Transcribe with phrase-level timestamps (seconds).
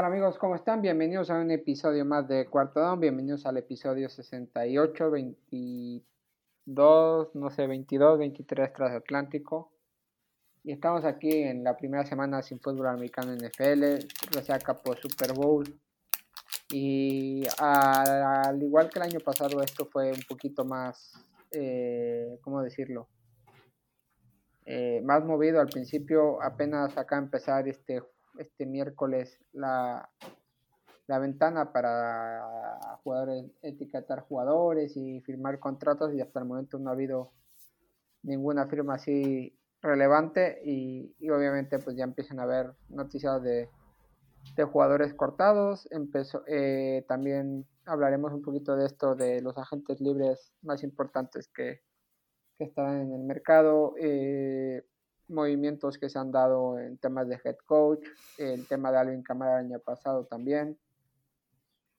[0.00, 0.38] ¿qué tal amigos?
[0.38, 0.80] ¿Cómo están?
[0.80, 3.00] Bienvenidos a un episodio más de Cuarto Down.
[3.00, 9.70] Bienvenidos al episodio 68, 22, no sé, 22, 23 transatlántico.
[10.64, 13.98] Y estamos aquí en la primera semana sin fútbol americano en NFL,
[14.34, 15.66] resaca por Super Bowl.
[16.70, 21.12] Y al igual que el año pasado, esto fue un poquito más,
[21.50, 23.06] eh, ¿cómo decirlo?
[24.64, 28.00] Eh, más movido al principio, apenas acá empezar este
[28.40, 30.08] este miércoles la,
[31.06, 36.94] la ventana para jugadores, etiquetar jugadores y firmar contratos y hasta el momento no ha
[36.94, 37.32] habido
[38.22, 43.68] ninguna firma así relevante y, obviamente pues ya empiezan a haber noticias de,
[44.56, 45.88] de jugadores cortados.
[45.90, 51.80] Empezó, eh, también hablaremos un poquito de esto de los agentes libres más importantes que,
[52.56, 53.94] que están en el mercado.
[53.98, 54.84] Eh,
[55.30, 58.06] movimientos que se han dado en temas de head coach,
[58.38, 60.78] el tema de Alvin Camara el año pasado también.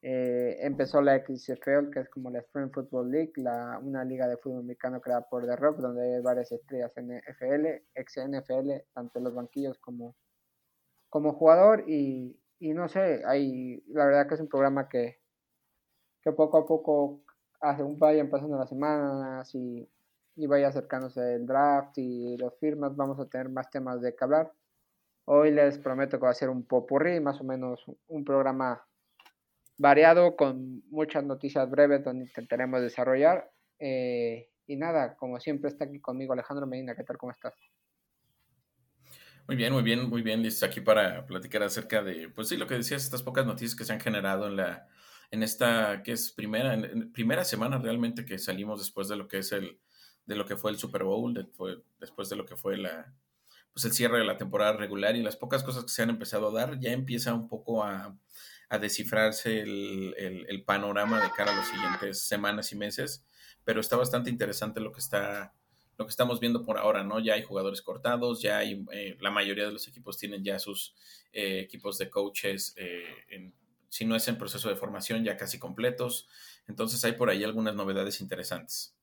[0.04, 4.38] Eh, empezó la XFL, que es como la Spring Football League, la, una liga de
[4.38, 9.26] fútbol americano creada por The Rock, donde hay varias estrellas NFL, ex NFL, tanto en
[9.26, 10.16] los banquillos como,
[11.09, 11.84] como jugador.
[11.88, 15.20] Y, y no sé, hay, la verdad que es un programa que,
[16.24, 17.22] que poco a poco,
[17.59, 19.88] hace un vayan pasando las semanas y
[20.36, 24.24] y vaya acercándose el draft y los firmas, vamos a tener más temas de que
[24.24, 24.52] hablar.
[25.26, 28.84] Hoy les prometo que va a ser un popurrí, más o menos un programa
[29.78, 33.52] variado con muchas noticias breves donde intentaremos desarrollar.
[33.80, 37.18] Eh, y nada, como siempre está aquí conmigo Alejandro Medina, ¿qué tal?
[37.18, 37.54] ¿Cómo estás?
[39.48, 40.42] Muy bien, muy bien, muy bien.
[40.42, 43.84] Listo aquí para platicar acerca de, pues sí, lo que decías, estas pocas noticias que
[43.84, 44.88] se han generado en la,
[45.32, 46.78] en esta, que es primera,
[47.12, 49.80] primera semana realmente que salimos después de lo que es el,
[50.25, 51.34] de lo que fue el Super Bowl,
[52.00, 53.13] después de lo que fue la,
[53.73, 56.50] pues el cierre de la temporada regular y las pocas cosas que se han empezado
[56.50, 58.18] a dar, ya empieza un poco a,
[58.79, 63.25] descifrarse el, panorama de cara a las siguientes semanas y meses,
[63.66, 65.53] pero está bastante interesante lo que está
[65.97, 67.19] lo que estamos viendo por ahora, ¿no?
[67.19, 70.96] Ya hay jugadores cortados, ya hay, eh, la mayoría de los equipos tienen ya sus
[71.31, 73.51] eh, equipos de coaches, eh,
[73.90, 76.28] si no es en proceso de formación, ya casi completos,
[76.67, 78.96] entonces hay por ahí algunas novedades interesantes.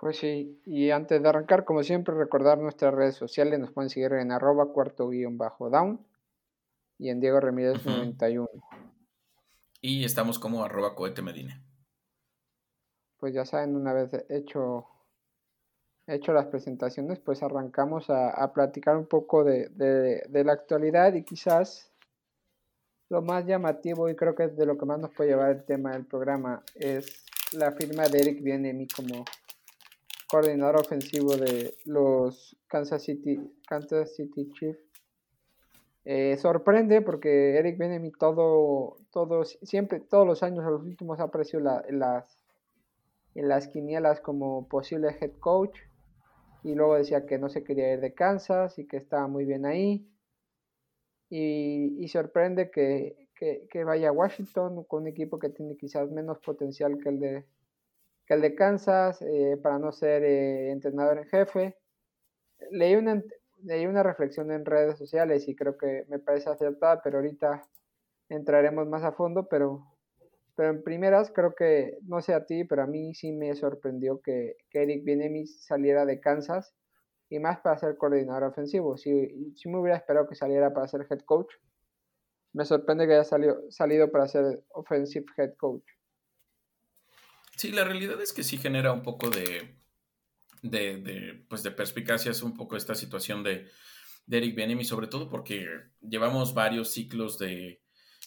[0.00, 4.12] Pues sí, y antes de arrancar, como siempre, recordar nuestras redes sociales, nos pueden seguir
[4.12, 6.06] en arroba cuarto guion bajo down
[6.98, 8.48] y en Diego Remírez 91.
[9.80, 11.60] Y estamos como arroba cohete medina.
[13.18, 14.86] Pues ya saben, una vez hecho,
[16.06, 21.92] hecho las presentaciones, pues arrancamos a, platicar un poco de, de, la actualidad y quizás
[23.08, 25.64] lo más llamativo y creo que es de lo que más nos puede llevar el
[25.64, 29.24] tema del programa es la firma de Eric Bienemi como
[30.30, 34.84] coordinador ofensivo de los Kansas City, Kansas City Chiefs.
[36.04, 41.24] Eh, sorprende porque Eric Benemi todo, todo, siempre, todos los años, a los últimos ha
[41.24, 42.38] aparecido en, las,
[43.34, 45.78] en las quinielas como posible head coach
[46.62, 49.66] y luego decía que no se quería ir de Kansas y que estaba muy bien
[49.66, 50.08] ahí.
[51.30, 56.10] Y, y sorprende que, que, que, vaya a Washington con un equipo que tiene quizás
[56.10, 57.44] menos potencial que el de,
[58.28, 61.76] que el de Kansas eh, para no ser eh, entrenador en jefe.
[62.70, 63.22] Leí una,
[63.62, 67.62] leí una reflexión en redes sociales y creo que me parece acertada, pero ahorita
[68.28, 69.86] entraremos más a fondo, pero,
[70.54, 74.20] pero en primeras creo que, no sé a ti, pero a mí sí me sorprendió
[74.20, 76.74] que, que Eric Bienemi saliera de Kansas
[77.30, 78.98] y más para ser coordinador ofensivo.
[78.98, 81.54] Si, si me hubiera esperado que saliera para ser head coach,
[82.52, 85.97] me sorprende que haya salido, salido para ser offensive head coach.
[87.58, 89.74] Sí, la realidad es que sí genera un poco de,
[90.62, 93.68] de, pues de perspicacia, es un poco esta situación de,
[94.26, 95.66] de Eric Bienemi, sobre todo porque
[96.00, 97.82] llevamos varios ciclos de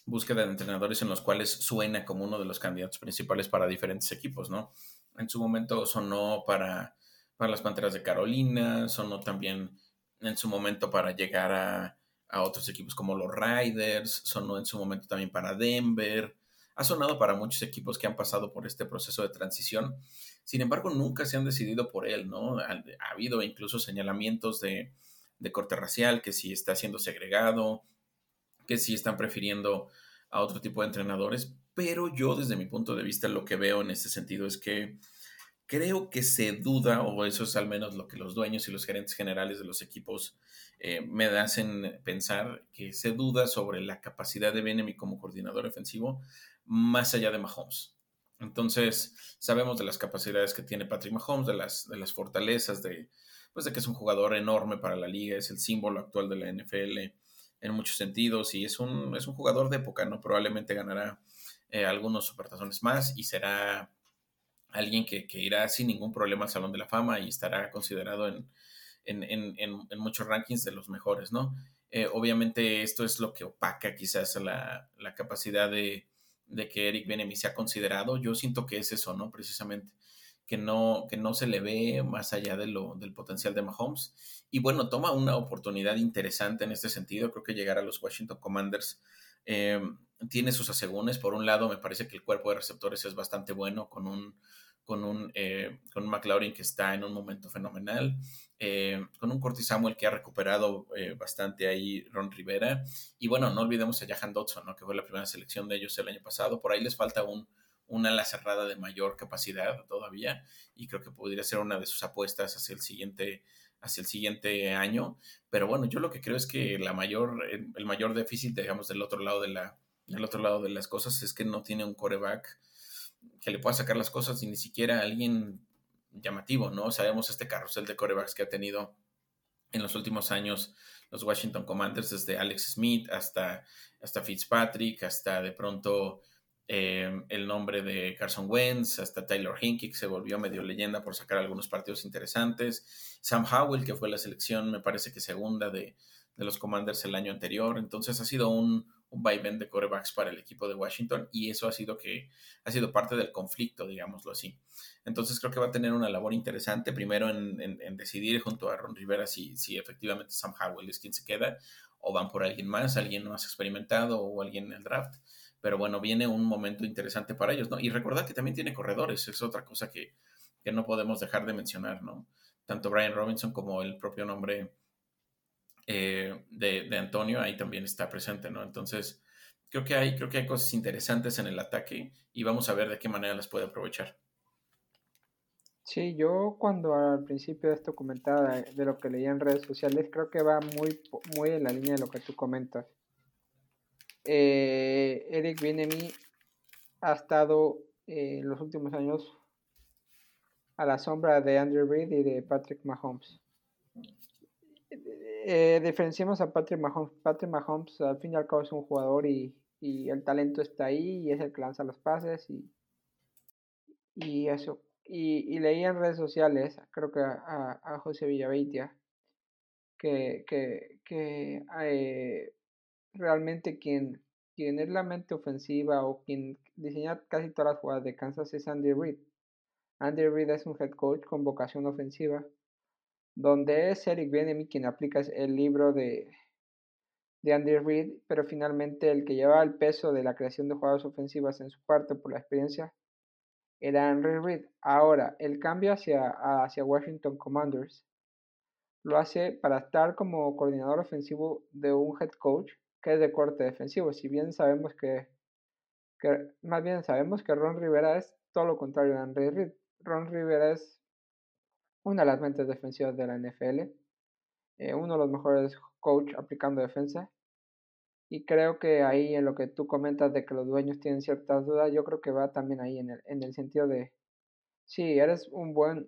[0.06, 4.12] búsqueda de entrenadores en los cuales suena como uno de los candidatos principales para diferentes
[4.12, 4.74] equipos, ¿no?
[5.18, 6.98] En su momento sonó para,
[7.38, 9.80] para las Panteras de Carolina, sonó también
[10.20, 14.78] en su momento para llegar a, a otros equipos como los Riders, sonó en su
[14.78, 16.36] momento también para Denver,
[16.82, 19.96] ha sonado para muchos equipos que han pasado por este proceso de transición.
[20.44, 22.60] Sin embargo, nunca se han decidido por él, ¿no?
[22.60, 24.92] Ha, habido incluso señalamientos de,
[25.52, 27.84] corte racial, que si está siendo segregado,
[28.68, 29.90] que si están prefiriendo
[30.30, 33.82] a otro tipo de entrenadores, pero yo desde mi punto de vista lo que veo
[33.82, 34.98] en este sentido es que
[35.66, 38.86] creo que se duda, o eso es al menos lo que los dueños y los
[38.86, 40.38] gerentes generales de los equipos
[40.80, 46.22] eh, me hacen pensar, que se duda sobre la capacidad de Benemi como coordinador ofensivo
[46.66, 47.96] más allá de Mahomes.
[48.40, 53.10] Entonces, sabemos de las capacidades que tiene Patrick Mahomes, de las, de las fortalezas, de,
[53.54, 56.36] pues de que es un jugador enorme para la liga, es el símbolo actual de
[56.36, 57.14] la NFL,
[57.62, 60.20] en muchos sentidos y es un, es un jugador de época, ¿no?
[60.20, 61.20] Probablemente ganará
[61.70, 63.92] eh, algunos supertazones más y será
[64.72, 68.50] alguien que, irá sin ningún problema al Salón de la Fama y estará considerado en,
[69.06, 71.56] en, muchos rankings de los mejores, ¿no?
[71.92, 76.08] Eh, obviamente esto es lo que opaca quizás la, la capacidad de,
[76.52, 78.18] de que Eric Benemi sea considerado.
[78.18, 79.32] Yo siento que es eso, ¿no?
[79.32, 79.94] Precisamente
[80.52, 84.14] que no, que no se le ve más allá de lo, del potencial de Mahomes.
[84.52, 87.32] Y bueno, toma una oportunidad interesante en este sentido.
[87.32, 89.02] Creo que llegar a los Washington Commanders
[89.46, 89.82] eh,
[90.30, 91.18] tiene sus asegúnes.
[91.20, 94.36] Por un lado, me parece que el cuerpo de receptores es bastante bueno, con un,
[94.84, 98.18] con un, eh, con un McLaurin que está en un momento fenomenal,
[98.64, 100.88] eh, con un Curtis Samuel que ha recuperado
[101.18, 102.86] bastante ahí Ron Rivera.
[103.18, 104.76] Y bueno, no olvidemos a Jahan Dodson, ¿no?
[104.76, 106.62] que fue la primera selección de ellos el año pasado.
[106.62, 107.48] Por ahí les falta un
[107.92, 112.02] una ala cerrada de mayor capacidad todavía y creo que podría ser una de sus
[112.04, 113.44] apuestas hacia el siguiente
[113.82, 115.18] hacia el siguiente año,
[115.50, 119.02] pero bueno, yo lo que creo es que la mayor el, mayor déficit digamos del
[119.02, 119.78] otro lado de la
[120.08, 122.60] del otro lado de las cosas es que no tiene un coreback
[123.42, 125.60] que le pueda sacar las cosas y ni siquiera alguien
[126.12, 126.92] llamativo, ¿no?
[126.92, 128.96] Sabemos este carrusel de corebacks que ha tenido
[129.72, 130.76] en los últimos años
[131.10, 133.66] los Washington Commanders, desde Alex Smith hasta,
[134.02, 136.22] hasta Fitzpatrick, hasta de pronto
[136.74, 141.14] Em, el nombre de Carson Wentz, hasta Taylor Hinkie, que se volvió medio leyenda por
[141.16, 143.20] sacar algunos partidos interesantes.
[143.20, 145.98] Sam Howell, que fue la selección, me parece que segunda de,
[146.38, 147.78] los Commanders el año anterior.
[147.78, 151.68] Entonces ha sido un, un vaivén de corebacks para el equipo de Washington y eso
[151.68, 152.30] ha sido que
[152.64, 154.58] ha sido parte del conflicto, digámoslo así.
[155.06, 158.78] Entonces creo que va a tener una labor interesante, primero en, en decidir junto a
[158.78, 161.58] Ron Rivera si, si efectivamente Sam Howell es quien se queda
[162.00, 165.16] o van por alguien más, alguien más experimentado o alguien en el draft
[165.62, 167.80] pero bueno, viene un momento interesante para ellos, ¿no?
[167.80, 170.16] Y recordad que también tiene corredores, es otra cosa que,
[170.72, 172.26] no podemos dejar de mencionar, ¿no?
[172.66, 174.74] Tanto Brian Robinson como el propio nombre
[175.88, 178.64] eh, de, Antonio ahí también está presente, ¿no?
[178.64, 179.24] Entonces,
[179.70, 182.90] creo que, hay, creo que hay cosas interesantes en el ataque y vamos a ver
[182.90, 184.18] de qué manera las puede aprovechar.
[185.84, 189.64] Sí, yo cuando al principio de esto comentaba de, de lo que leía en redes
[189.64, 191.02] sociales, creo que va muy,
[191.36, 192.86] muy en la línea de lo que tú comentas
[194.24, 196.12] eh, Eric Bienemi
[197.02, 199.38] ha estado eh, en los últimos años
[200.78, 203.40] a la sombra de Andrew Reid y de Patrick Mahomes.
[205.44, 207.14] Eh, diferenciamos a Patrick Mahomes.
[207.24, 211.24] Patrick Mahomes al fin y al cabo es un jugador y, el talento está ahí
[211.24, 212.72] y es el que lanza los pases y,
[214.16, 214.82] y eso.
[215.06, 218.96] Y, leí en redes sociales, creo que a, José Villaveitia,
[219.98, 222.54] que, que, que eh,
[223.14, 224.22] realmente quien,
[224.56, 228.68] quien es la mente ofensiva o quien diseña casi todas las jugadas de Kansas es
[228.68, 229.18] Andy Reid.
[230.00, 232.46] Andy Reid es un head coach con vocación ofensiva,
[233.36, 236.30] donde es Eric Bienemi quien aplica el libro de,
[237.42, 241.06] de Andy Reid, pero finalmente el que llevaba el peso de la creación de jugadas
[241.06, 242.94] ofensivas en su parte por la experiencia
[243.80, 244.66] era Andy Reid.
[244.82, 246.30] Ahora, el cambio hacia,
[246.64, 248.06] hacia Washington Commanders
[249.04, 253.64] lo hace para estar como coordinador ofensivo de un head coach que es de corte
[253.64, 254.14] defensivo.
[254.14, 255.28] Si bien sabemos que,
[256.62, 259.72] más bien sabemos que Ron Rivera es todo lo contrario a Henry Reid.
[260.02, 261.01] Ron Rivera es
[262.04, 263.80] una de las mentes defensivas de la NFL,
[264.80, 267.30] eh, uno de los mejores coach aplicando defensa.
[268.30, 271.66] Y creo que ahí en lo que tú comentas de que los dueños tienen ciertas
[271.66, 274.14] dudas, yo creo que va también ahí en el, en el sentido de,
[274.86, 276.08] sí, eres un buen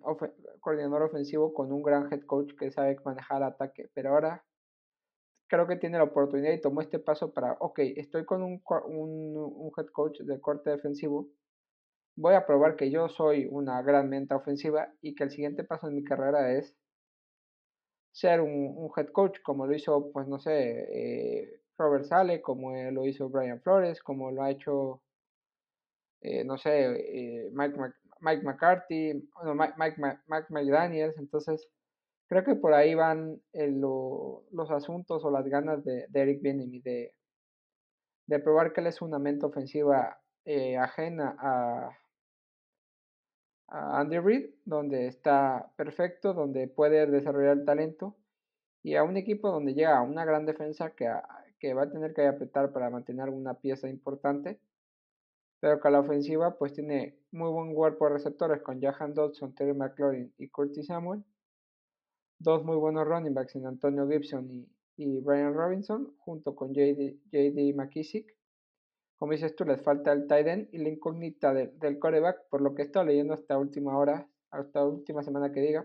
[0.60, 4.44] coordinador ofensivo con un gran head coach que sabe manejar el ataque, pero ahora
[5.48, 9.72] creo que tiene la oportunidad y tomó este paso para, ok, estoy con un, un,
[9.76, 11.28] head coach de corte defensivo,
[12.16, 15.88] voy a probar que yo soy una gran menta ofensiva y que el siguiente paso
[15.88, 16.74] en mi carrera es
[18.12, 23.06] ser un, head coach, como lo hizo, pues no sé, eh, Robert Sale, como lo
[23.06, 25.02] hizo Brian Flores, como lo ha hecho,
[26.20, 27.76] eh, no sé, eh, Mike,
[28.20, 31.68] Mike McCarthy, no, Mike, Mike, McDaniels, entonces
[32.28, 37.14] Creo que por ahí van eh, los asuntos o las ganas de, Eric Bienemy de,
[38.26, 41.90] de probar que él es una mente ofensiva eh, ajena a,
[43.74, 48.14] a Andy Reid, donde está perfecto, donde puede desarrollar el talento,
[48.84, 51.10] y a un equipo donde llega a una gran defensa que,
[51.58, 54.60] que va a tener que apretar para mantener una pieza importante,
[55.58, 59.54] pero que a la ofensiva pues tiene muy buen cuerpo de receptores con Jahan Dodson,
[59.54, 61.24] Terry McLaurin y Curtis Samuel,
[62.38, 68.36] dos muy buenos running backs en Antonio Gibson y, Brian Robinson, junto con JD, McKissick.
[69.18, 72.74] Como dices tú, les falta el tight end y la incógnita del coreback, por lo
[72.74, 75.84] que he estado leyendo hasta última hora, hasta última semana que diga.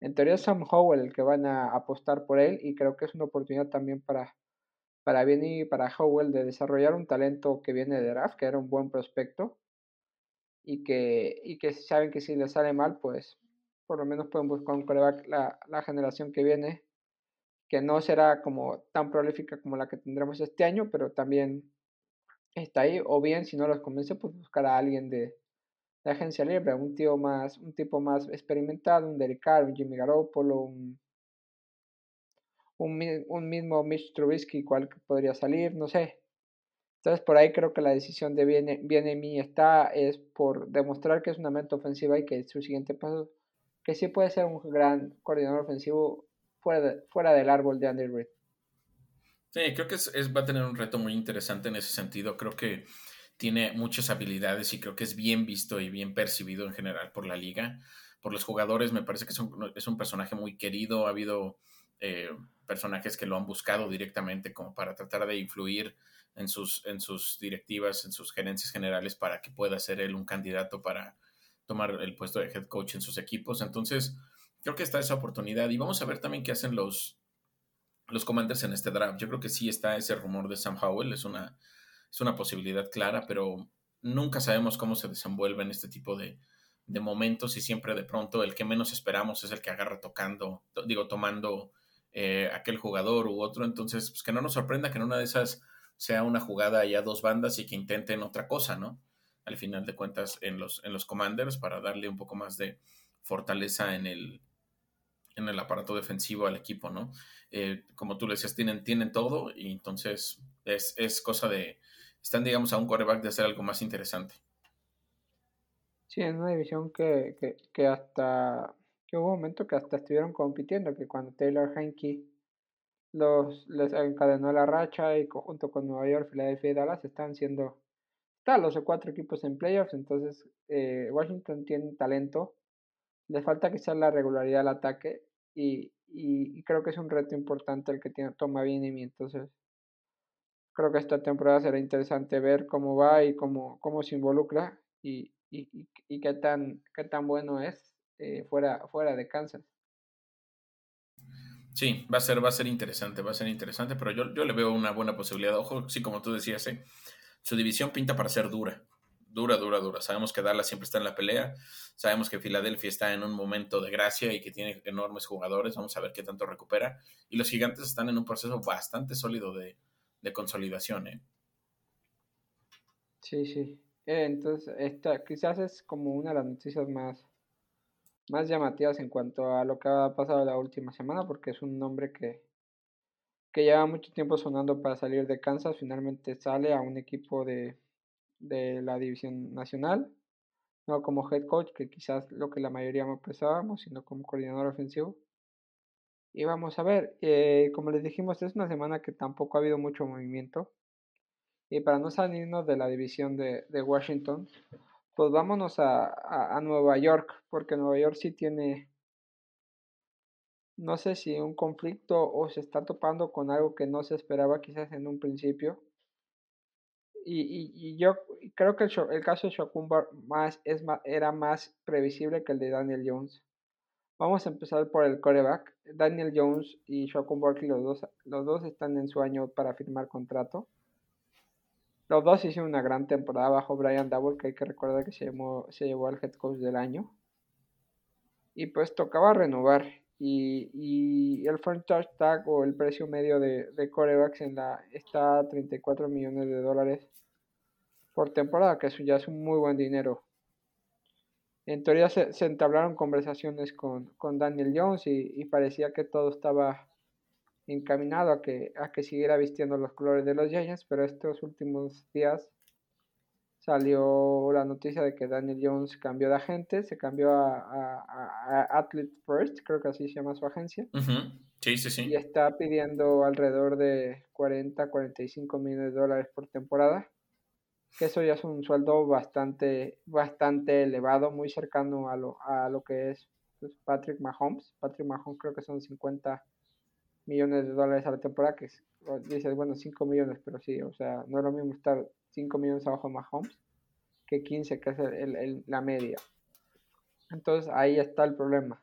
[0.00, 3.06] En teoría es Sam Howell el que van a apostar por él y creo que
[3.06, 4.36] es una oportunidad también para,
[5.04, 8.58] para bien y para Howell de desarrollar un talento que viene de draft, que era
[8.58, 9.56] un buen prospecto,
[10.62, 13.38] y que, y que saben que si les sale mal, pues
[13.86, 16.82] por lo menos pueden buscar un coreback la, la generación que viene,
[17.68, 21.72] que no será como tan prolífica como la que tendremos este año, pero también
[22.62, 25.34] está ahí, o bien si no los convence, pues buscar a alguien de,
[26.04, 29.96] de agencia libre, un tío más, un tipo más experimentado, un Derek Carr, un Jimmy
[29.96, 30.98] Garoppolo, un
[32.78, 36.18] un, mismo Mitch Trubisky cual podría salir, no sé.
[36.98, 41.22] Entonces por ahí creo que la decisión de viene, viene mí está es por demostrar
[41.22, 43.30] que es una mente ofensiva y que su siguiente paso,
[43.84, 46.26] que sí puede ser un gran coordinador ofensivo
[46.60, 48.26] fuera, fuera del árbol de Andy Reid.
[49.56, 52.36] Sí, creo que es, va a tener un reto muy interesante en ese sentido.
[52.36, 52.84] Creo que
[53.38, 57.24] tiene muchas habilidades y creo que es bien visto y bien percibido en general por
[57.24, 57.80] la liga.
[58.20, 61.06] Por los jugadores me parece que es un, es un personaje muy querido.
[61.06, 61.58] Ha habido
[62.00, 62.28] eh,
[62.66, 65.96] personajes que lo han buscado directamente como para tratar de influir
[66.34, 70.26] en sus, en sus directivas, en sus gerencias generales para que pueda ser él un
[70.26, 71.16] candidato para
[71.64, 73.62] tomar el puesto de head coach en sus equipos.
[73.62, 74.18] Entonces,
[74.60, 77.18] creo que está esa oportunidad y vamos a ver también qué hacen los,
[78.08, 79.18] los commanders en este draft.
[79.18, 81.56] Yo creo que sí está ese rumor de Sam Howell, es una,
[82.10, 83.68] es una posibilidad clara, pero
[84.02, 86.38] nunca sabemos cómo se desenvuelven este tipo de,
[86.86, 90.62] de momentos y siempre de pronto el que menos esperamos es el que agarra tocando,
[90.86, 91.72] digo, tomando
[92.12, 93.64] eh, aquel jugador u otro.
[93.64, 95.62] Entonces, pues que no nos sorprenda que en una de esas
[95.96, 99.00] sea una jugada ya dos bandas y que intenten otra cosa, ¿no?
[99.44, 102.78] Al final de cuentas, en los, en los commanders para darle un poco más de
[103.22, 104.40] fortaleza en el,
[105.36, 107.12] en el aparato defensivo al equipo, ¿no?
[107.50, 111.78] Eh, como tú le decías, tienen, tienen todo y entonces es, es cosa de,
[112.22, 114.34] están, digamos, a un coreback de hacer algo más interesante.
[116.08, 118.74] Sí, es una división que, que, que hasta
[119.06, 122.24] que hubo momento que hasta estuvieron compitiendo, que cuando Taylor Hanke
[123.12, 127.78] los, les encadenó la racha y junto con Nueva York, Philadelphia y Dallas están siendo,
[128.38, 132.56] están los cuatro equipos en playoffs, entonces eh, Washington tiene talento,
[133.28, 135.25] les falta quizás la regularidad al ataque
[135.56, 139.48] y, y, creo que es un reto importante el que tiene, toma bien y entonces
[140.74, 145.32] creo que esta temporada será interesante ver cómo va y cómo, cómo se involucra y,
[145.50, 145.68] y,
[146.08, 149.62] y, qué, tan, qué tan bueno es eh, fuera, fuera de Kansas.
[151.72, 154.44] Sí, va a ser, va a ser interesante, va a ser interesante, pero yo, yo
[154.44, 155.58] le veo una buena posibilidad.
[155.58, 156.84] Ojo, sí, como tú decías, ¿eh?
[157.42, 158.82] su división pinta para ser dura,
[159.26, 160.00] dura, dura, dura.
[160.00, 161.54] Sabemos que Dallas siempre está en la pelea,
[161.96, 165.96] sabemos que Filadelfia está en un momento de gracia y que tiene enormes jugadores, vamos
[165.96, 167.00] a ver qué tanto recupera.
[167.28, 169.76] Y los gigantes están en un proceso bastante sólido de,
[170.22, 171.06] de consolidación.
[171.08, 171.20] ¿eh?
[173.20, 173.80] Sí, sí.
[174.06, 177.24] Eh, entonces, esta quizás es como una de las noticias más
[178.28, 181.78] más llamativas en cuanto a lo que ha pasado la última semana, porque es un
[181.78, 182.42] nombre que,
[183.52, 187.76] que lleva mucho tiempo sonando para salir de Kansas, finalmente sale a un equipo de,
[188.38, 190.10] de la división nacional,
[190.86, 194.66] no como head coach, que quizás lo que la mayoría me pensábamos, sino como coordinador
[194.66, 195.16] ofensivo.
[196.32, 199.78] Y vamos a ver, eh, como les dijimos, es una semana que tampoco ha habido
[199.78, 200.70] mucho movimiento.
[201.70, 204.48] Y para no salirnos de la división de, de Washington,
[205.14, 208.90] pues vámonos a, a, Nueva York, porque Nueva York sí tiene,
[210.76, 214.60] no sé si un conflicto o se está topando con algo que no se esperaba
[214.60, 215.82] quizás en un principio.
[217.28, 218.16] Y, y, y yo
[218.54, 219.88] creo que el, caso de Shakun
[220.28, 223.42] más, es era más previsible que el de Daniel Jones.
[224.16, 225.74] Vamos a empezar por el coreback.
[225.94, 230.06] Daniel Jones y Shakun Barkley, los dos, los dos están en su año para firmar
[230.06, 230.68] contrato.
[232.08, 235.24] Los dos hicieron una gran temporada bajo Brian Double, que hay que recordar que se,
[235.24, 237.12] llevó, se llevó al head coach del año.
[238.54, 239.84] Y pues tocaba renovar.
[240.18, 245.40] Y, y el franchise tag o el precio medio de, de corebacks en la, está
[245.40, 247.06] a 34 millones de dólares
[248.14, 250.24] por temporada, que eso ya es un muy buen dinero.
[251.66, 256.30] En teoría se, se entablaron conversaciones con, con Daniel Jones y, y, parecía que todo
[256.30, 256.88] estaba
[257.66, 262.06] encaminado a que, a que siguiera vistiendo los colores de los Giants, pero estos últimos
[262.12, 262.48] días
[263.66, 267.58] salió la noticia de que Daniel Jones cambió de agente, se cambió a,
[268.08, 270.86] a, Athlete First, creo que así se llama su agencia.
[271.60, 272.06] Sí, sí, sí.
[272.06, 277.10] Y está pidiendo alrededor de 40, 45 millones de dólares por temporada.
[277.98, 282.82] Que eso ya es un sueldo bastante, bastante elevado, muy cercano a lo, a lo
[282.82, 284.74] que es pues, Patrick Mahomes.
[284.78, 286.44] Patrick Mahomes creo que son 50
[287.26, 288.68] millones de dólares a la temporada, que
[289.26, 292.86] dices, bueno, 5 millones, pero sí, o sea, no es lo mismo estar 5 millones
[292.86, 293.58] abajo de Mahomes
[294.26, 296.16] que 15, que es el, la media.
[297.30, 298.82] Entonces ahí está el problema.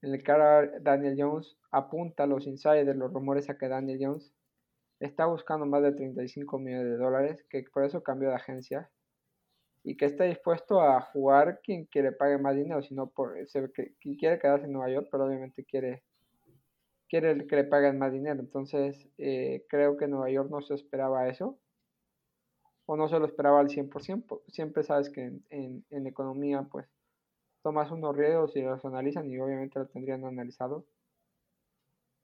[0.00, 4.32] En el ahora Daniel Jones apunta a los insiders, los rumores a que Daniel Jones
[4.98, 8.90] está buscando más de 35 millones de dólares, que por eso cambió de agencia
[9.84, 13.34] y que está dispuesto a jugar quien quiere pague más dinero, sino por
[13.74, 16.02] que, quien quiere quedarse en Nueva York, pero obviamente quiere
[17.12, 18.40] quiere que le paguen más dinero.
[18.40, 21.58] Entonces, eh, creo que Nueva York no se esperaba eso,
[22.86, 24.40] o no se lo esperaba al 100%.
[24.48, 26.88] Siempre sabes que en, en, economía, pues,
[27.62, 30.86] tomas unos riesgos y los analizan, y obviamente lo tendrían analizado.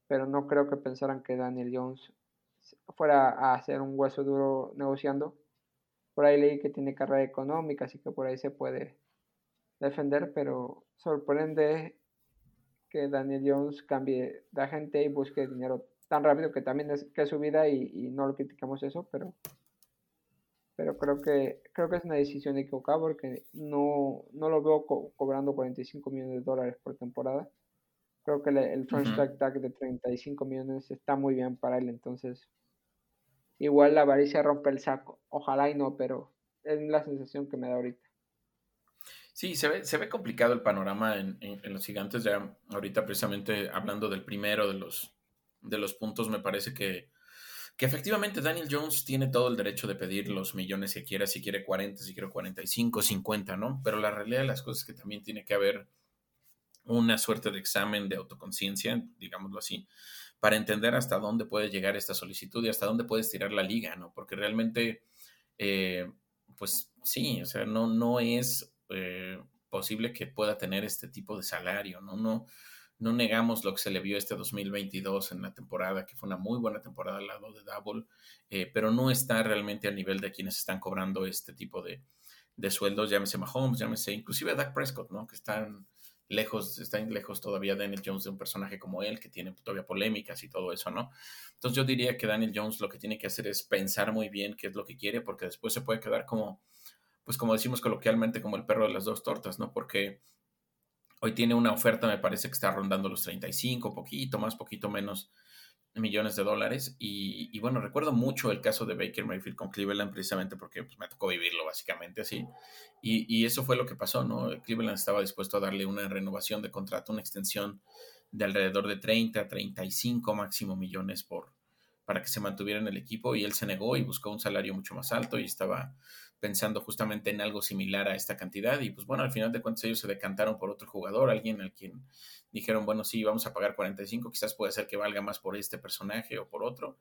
[0.06, 2.10] Pero no creo que pensaran que Daniel Jones
[2.96, 5.36] fuera a hacer un hueso duro negociando
[6.14, 8.96] por ahí leí que tiene carrera económica, así que por ahí se puede
[9.80, 11.97] defender, pero sorprende
[12.88, 17.26] que Daniel Jones cambie de agente y busque dinero tan rápido que también es que
[17.26, 19.34] su vida y, no lo criticamos eso, pero
[20.74, 25.54] pero creo que creo que es una decisión equivocada porque no, no lo veo cobrando
[25.54, 27.48] 45 millones de dólares por temporada.
[28.22, 32.48] Creo que el first tag de 35 millones está muy bien para él, entonces
[33.58, 35.18] igual la avaricia rompe el saco.
[35.30, 36.30] Ojalá y no, pero
[36.62, 38.07] es la sensación que me da ahorita.
[39.38, 42.24] Sí, se ve, se ve complicado el panorama en, los gigantes.
[42.24, 45.14] Ya ahorita precisamente hablando del primero de los,
[45.60, 47.12] de los puntos, me parece que,
[47.76, 51.40] que efectivamente Daniel Jones tiene todo el derecho de pedir los millones que quiera, si
[51.40, 53.80] quiere 40, si quiere 45, 50, ¿no?
[53.84, 55.86] Pero la realidad de las cosas es que también tiene que haber
[56.86, 59.86] una suerte de examen de autoconciencia, digámoslo así,
[60.40, 63.94] para entender hasta dónde puede llegar esta solicitud y hasta dónde puede estirar la liga,
[63.94, 64.12] ¿no?
[64.12, 65.04] Porque realmente,
[65.58, 66.10] eh,
[66.56, 69.38] pues sí, o sea, no, no es eh,
[69.70, 72.16] posible que pueda tener este tipo de salario, ¿no?
[72.16, 72.46] No,
[72.98, 76.36] no negamos lo que se le vio este 2022 en la temporada, que fue una
[76.36, 78.04] muy buena temporada al lado de Double,
[78.50, 82.02] eh, pero no está realmente a nivel de quienes están cobrando este tipo de,
[82.56, 85.26] de sueldos, llámese Mahomes, llámese inclusive Dak Prescott, ¿no?
[85.26, 85.86] Que están
[86.28, 90.42] lejos, está lejos todavía Daniel Jones de un personaje como él, que tiene todavía polémicas
[90.42, 91.10] y todo eso, ¿no?
[91.54, 94.54] Entonces yo diría que Daniel Jones lo que tiene que hacer es pensar muy bien
[94.54, 96.60] qué es lo que quiere, porque después se puede quedar como,
[97.28, 99.70] pues como decimos coloquialmente, como el perro de las dos tortas, ¿no?
[99.70, 100.22] Porque
[101.20, 105.30] hoy tiene una oferta, me parece que está rondando los 35, poquito más, poquito menos
[105.92, 106.96] millones de dólares.
[106.98, 111.06] Y, bueno, recuerdo mucho el caso de Baker Mayfield con Cleveland precisamente porque pues, me
[111.06, 112.46] tocó vivirlo básicamente así.
[113.02, 114.48] Y, eso fue lo que pasó, ¿no?
[114.62, 117.82] Cleveland estaba dispuesto a darle una renovación de contrato, una extensión
[118.30, 121.52] de alrededor de 30, 35 máximo millones por,
[122.06, 124.72] para que se mantuviera en el equipo y él se negó y buscó un salario
[124.72, 125.94] mucho más alto y estaba
[126.40, 129.84] pensando justamente en algo similar a esta cantidad y pues bueno, al final de cuentas
[129.84, 132.04] ellos se decantaron por otro jugador, alguien al quien
[132.52, 135.78] dijeron, bueno, sí, vamos a pagar 45, quizás puede ser que valga más por este
[135.78, 136.98] personaje o por otro.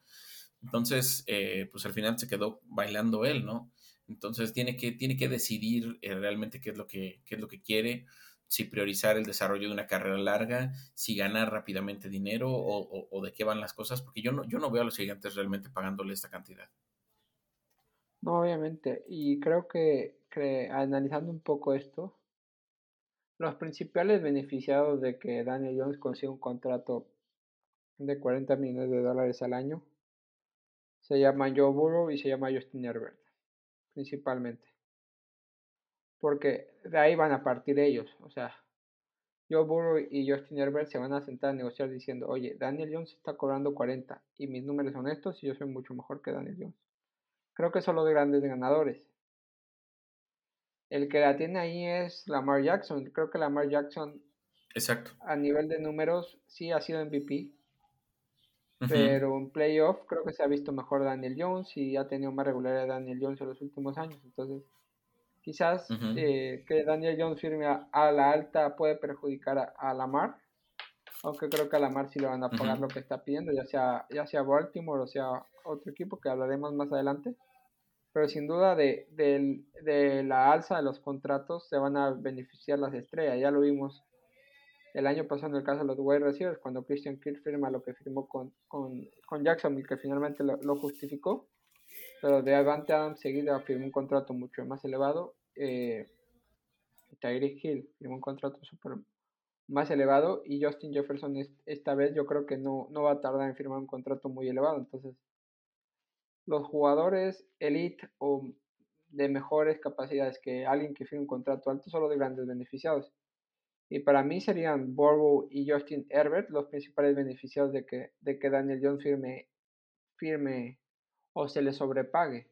[0.64, 3.72] Entonces, eh, pues al final se quedó bailando él, ¿no?
[4.08, 7.48] Entonces tiene que, tiene que decidir eh, realmente qué es, lo que, qué es lo
[7.48, 8.06] que quiere,
[8.48, 13.34] si priorizar el desarrollo de una carrera larga, si ganar rápidamente dinero o, o, de
[13.34, 16.14] qué van las cosas, porque yo no, yo no veo a los gigantes realmente pagándole
[16.14, 16.70] esta cantidad.
[18.28, 20.18] No, obviamente, y creo que,
[20.70, 22.14] analizando un poco esto,
[23.38, 27.08] los principales beneficiados de que Daniel Jones consiga un contrato
[27.98, 29.82] de 40 millones de dólares al año
[31.00, 33.18] se llama Joe Burrow y se llama Justin Herbert,
[33.94, 34.68] principalmente.
[36.20, 38.14] Porque de ahí van a partir ellos.
[38.20, 38.54] O sea,
[39.50, 43.14] Joe Burrow y Justin Herbert se van a sentar a negociar diciendo, oye, Daniel Jones
[43.14, 46.58] está cobrando 40 y mis números son estos y yo soy mucho mejor que Daniel
[46.60, 46.87] Jones.
[47.58, 49.02] Creo que son los grandes ganadores.
[50.92, 53.06] El que la tiene ahí es Lamar Jackson.
[53.06, 54.22] Creo que Lamar Jackson,
[54.76, 55.10] Exacto.
[55.22, 57.50] a nivel de números, sí ha sido MVP.
[58.88, 62.46] Pero en playoff creo que se ha visto mejor Daniel Jones y ha tenido más
[62.46, 64.20] regularidad Daniel Jones en los últimos años.
[64.24, 64.62] Entonces,
[65.42, 70.38] quizás eh, que Daniel Jones firme a, la alta puede perjudicar a, Lamar.
[71.24, 73.66] Aunque creo que a Lamar sí le van a pagar lo que está pidiendo, ya
[73.66, 77.36] sea, ya sea Baltimore o sea otro equipo que hablaremos más adelante
[78.18, 79.06] pero sin duda de,
[80.26, 83.40] la alza de los contratos se van a beneficiar las estrellas.
[83.40, 84.04] Ya lo vimos
[84.96, 87.84] el año pasado en el caso de los wide receivers, cuando Christian Kirk firma lo
[87.84, 91.48] que firmó con, con, con Jacksonville, que finalmente lo, justificó,
[92.20, 95.36] pero de Avante Adams seguida firmó un contrato mucho más elevado.
[95.56, 96.08] Eh,
[97.22, 98.94] Tyreek Hill firmó un contrato super
[99.68, 101.36] más elevado y Justin Jefferson
[101.68, 104.50] esta vez yo creo que no, no va a tardar en firmar un contrato muy
[104.50, 104.80] elevado.
[104.80, 105.14] Entonces,
[106.48, 108.50] los jugadores elite o
[109.10, 113.14] de mejores capacidades que alguien que firme un contrato alto son los de grandes beneficiados.
[113.90, 118.50] Y para mí serían Borbo y Justin Herbert los principales beneficiados de que, de que
[118.50, 119.50] Daniel Jones firme,
[120.18, 120.80] firme
[121.34, 122.50] o se le sobrepague.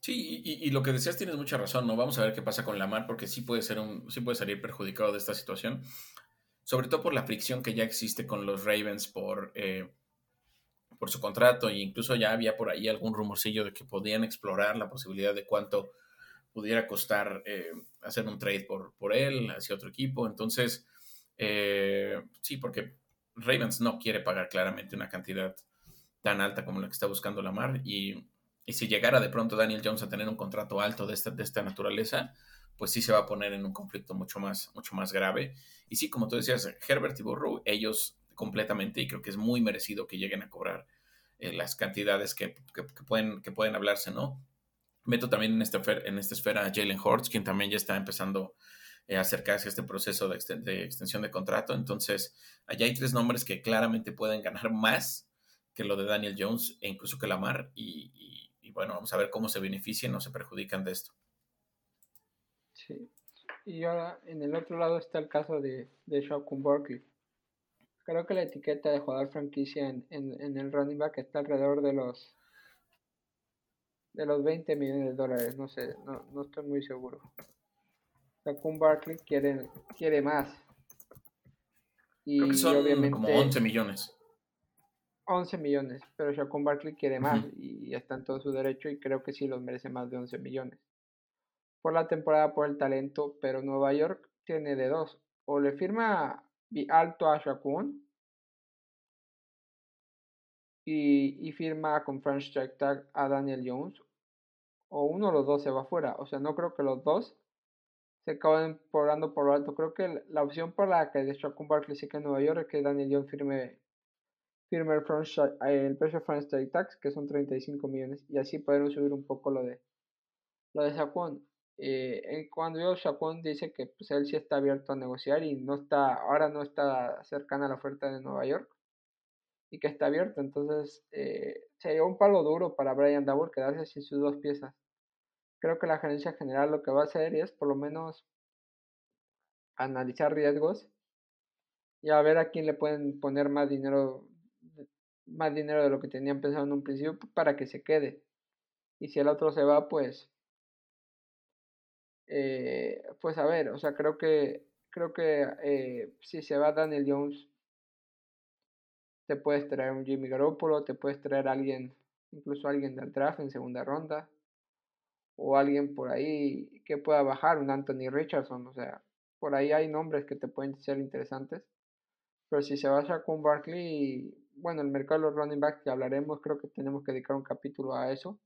[0.00, 1.96] Sí, y, lo que decías tienes mucha razón, ¿no?
[1.96, 4.62] Vamos a ver qué pasa con Lamar, porque sí puede ser un, sí puede salir
[4.62, 5.82] perjudicado de esta situación.
[6.62, 9.90] Sobre todo por la fricción que ya existe con los Ravens por eh,
[10.98, 14.76] por su contrato e incluso ya había por ahí algún rumorcillo de que podían explorar
[14.76, 15.92] la posibilidad de cuánto
[16.52, 20.26] pudiera costar eh, hacer un trade por, por él hacia otro equipo.
[20.26, 20.86] Entonces,
[21.36, 22.96] eh, sí, porque
[23.36, 25.54] Ravens no quiere pagar claramente una cantidad
[26.20, 28.26] tan alta como la que está buscando Lamar y,
[28.66, 31.44] y si llegara de pronto Daniel Jones a tener un contrato alto de esta, de
[31.44, 32.34] esta naturaleza,
[32.76, 35.54] pues sí se va a poner en un conflicto mucho más, mucho más grave.
[35.88, 39.60] Y sí, como tú decías, Herbert y Burrow, ellos completamente, y creo que es muy
[39.60, 40.86] merecido que lleguen a cobrar
[41.40, 42.54] eh, las cantidades que,
[43.04, 44.40] pueden, que pueden hablarse, ¿no?
[45.02, 48.54] Meto también en esta, en esta esfera a Jalen Hurts, quien también ya está empezando
[49.08, 50.36] eh, a acercarse a este proceso de,
[50.84, 51.74] extensión de contrato.
[51.74, 55.28] Entonces, allá hay tres nombres que claramente pueden ganar más
[55.74, 57.72] que lo de Daniel Jones e incluso que Lamar.
[57.74, 61.10] Y, y bueno, vamos a ver cómo se benefician o se perjudican de esto.
[62.72, 63.10] Sí.
[63.66, 66.62] Y ahora en el otro lado está el caso de, de Shaquem.
[68.08, 71.92] Creo que la etiqueta de jugador franquicia en, en, el running back está alrededor de
[71.92, 72.34] los
[74.14, 77.20] de los 20 millones de dólares, no sé, no, no estoy muy seguro.
[78.46, 80.48] Shaquem Barkley quiere, quiere más.
[82.24, 84.16] Y Creo que son obviamente, como 11 millones.
[85.26, 89.22] 11 millones, pero Shaquem Barkley quiere más y está en todo su derecho y creo
[89.22, 90.80] que sí los merece más de 11 millones
[91.82, 95.18] por la temporada por el talento, pero Nueva York tiene de dos.
[95.44, 96.47] O le firma
[96.88, 98.08] alto a Shakun
[100.84, 104.00] y, firma con French Track Tag a Daniel Jones,
[104.90, 106.14] o uno de los dos se va fuera.
[106.18, 107.36] O sea, no creo que los dos
[108.24, 109.74] se acaben porando por lo alto.
[109.74, 112.60] Creo que la opción por la que de Shakun Barkley se queda en Nueva York
[112.60, 113.78] es que Daniel Jones firme,
[114.70, 118.94] firme el, French, el precio French Track Tax, que son 35 millones, y así podemos
[118.94, 119.80] subir un poco lo de
[120.74, 121.47] lo de Shakun.
[121.80, 125.76] Eh, cuando yo Chacón dice que pues, él sí está abierto a negociar y no
[125.76, 128.68] está, ahora no está cercana a la oferta de Nueva York
[129.70, 134.02] y que está abierto, entonces eh, sería un palo duro para Brian Dabur quedarse sin
[134.02, 134.74] sus dos piezas.
[135.60, 138.26] Creo que la gerencia general lo que va a hacer es por lo menos
[139.76, 140.88] analizar riesgos
[142.02, 144.26] y a ver a quién le pueden poner más dinero
[145.26, 148.22] más dinero de lo que tenían pensado en un principio para que se quede.
[148.98, 150.30] Y si el otro se va, pues
[152.28, 157.04] eh, pues a ver, o sea, creo que creo que eh, si se va Daniel
[157.06, 157.48] Jones,
[159.26, 161.94] te puedes traer un Jimmy Garoppolo, te puedes traer alguien,
[162.32, 164.28] incluso alguien del draft en segunda ronda,
[165.36, 169.02] o alguien por ahí que pueda bajar, un Anthony Richardson, o sea,
[169.38, 171.62] por ahí hay nombres que te pueden ser interesantes.
[172.48, 175.90] Pero si se va a con Barkley, bueno, el mercado de los running backs que
[175.90, 178.38] hablaremos, creo que tenemos que dedicar un capítulo a eso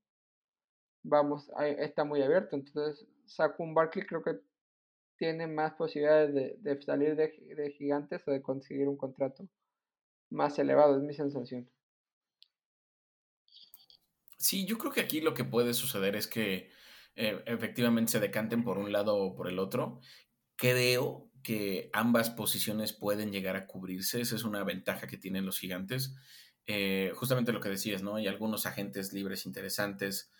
[1.02, 2.56] vamos, está muy abierto.
[2.56, 3.06] Entonces,
[3.58, 4.40] un Barkley creo que
[5.16, 9.48] tiene más posibilidades de, salir de, gigantes o de conseguir un contrato
[10.30, 11.70] más elevado, es mi sensación.
[14.38, 16.70] Sí, yo creo que aquí lo que puede suceder es que
[17.14, 20.00] eh, efectivamente se decanten por un lado o por el otro.
[20.56, 25.58] Creo que ambas posiciones pueden llegar a cubrirse, esa es una ventaja que tienen los
[25.58, 26.16] gigantes.
[26.66, 28.16] Eh, justamente lo que decías, ¿no?
[28.16, 30.32] Hay algunos agentes libres interesantes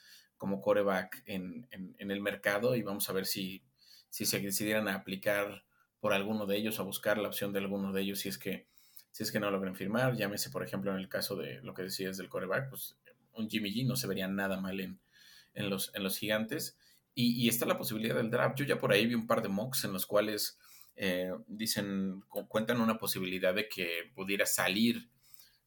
[0.43, 3.63] como coreback en, en, el mercado y vamos a ver si,
[4.11, 5.63] si se decidieran a aplicar
[6.01, 8.67] por alguno de ellos, a buscar la opción de alguno de ellos si es que,
[9.13, 10.17] si es que no logran firmar.
[10.17, 12.97] Llámese, por ejemplo, en el caso de lo que decías del coreback, pues
[13.35, 14.99] un Jimmy G no se vería nada mal en,
[15.55, 16.77] en, los, en los gigantes.
[17.15, 18.59] Y, y, está la posibilidad del draft.
[18.59, 20.59] Yo ya por ahí vi un par de mocks en los cuales
[20.97, 25.09] eh, dicen, cuentan una posibilidad de que pudiera salir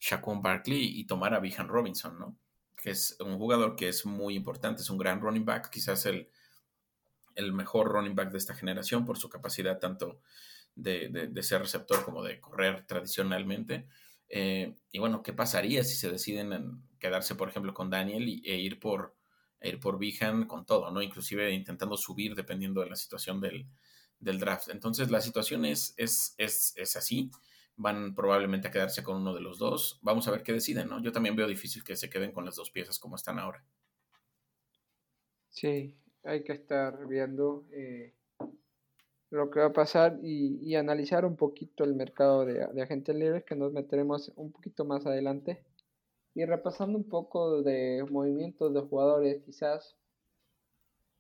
[0.02, 2.38] Shaquon Barkley y tomar a Bijan Robinson, ¿no?
[2.86, 6.30] Que es un jugador que es muy importante, es un gran running back, quizás el,
[7.34, 10.22] el mejor running back de esta generación por su capacidad tanto
[10.76, 13.88] de, ser receptor como de correr tradicionalmente.
[14.30, 18.80] Eh, y bueno, ¿qué pasaría si se deciden quedarse, por ejemplo, con Daniel e ir
[18.80, 19.16] por
[19.62, 21.02] e ir por Bijan con todo, ¿no?
[21.02, 23.68] Inclusive intentando subir dependiendo de la situación del,
[24.20, 24.70] draft.
[24.70, 27.32] Entonces la situación es, es, es, es así
[27.78, 30.00] van probablemente a quedarse con uno de los dos.
[30.02, 31.02] Vamos a ver qué deciden, ¿no?
[31.02, 33.64] Yo también veo difícil que se queden con las dos piezas como están ahora.
[35.50, 38.14] Sí, hay que estar viendo eh,
[39.30, 43.56] lo que va a pasar y, analizar un poquito el mercado de, agentes libres que
[43.56, 45.64] nos meteremos un poquito más adelante.
[46.34, 49.96] Y repasando un poco de movimientos de jugadores, quizás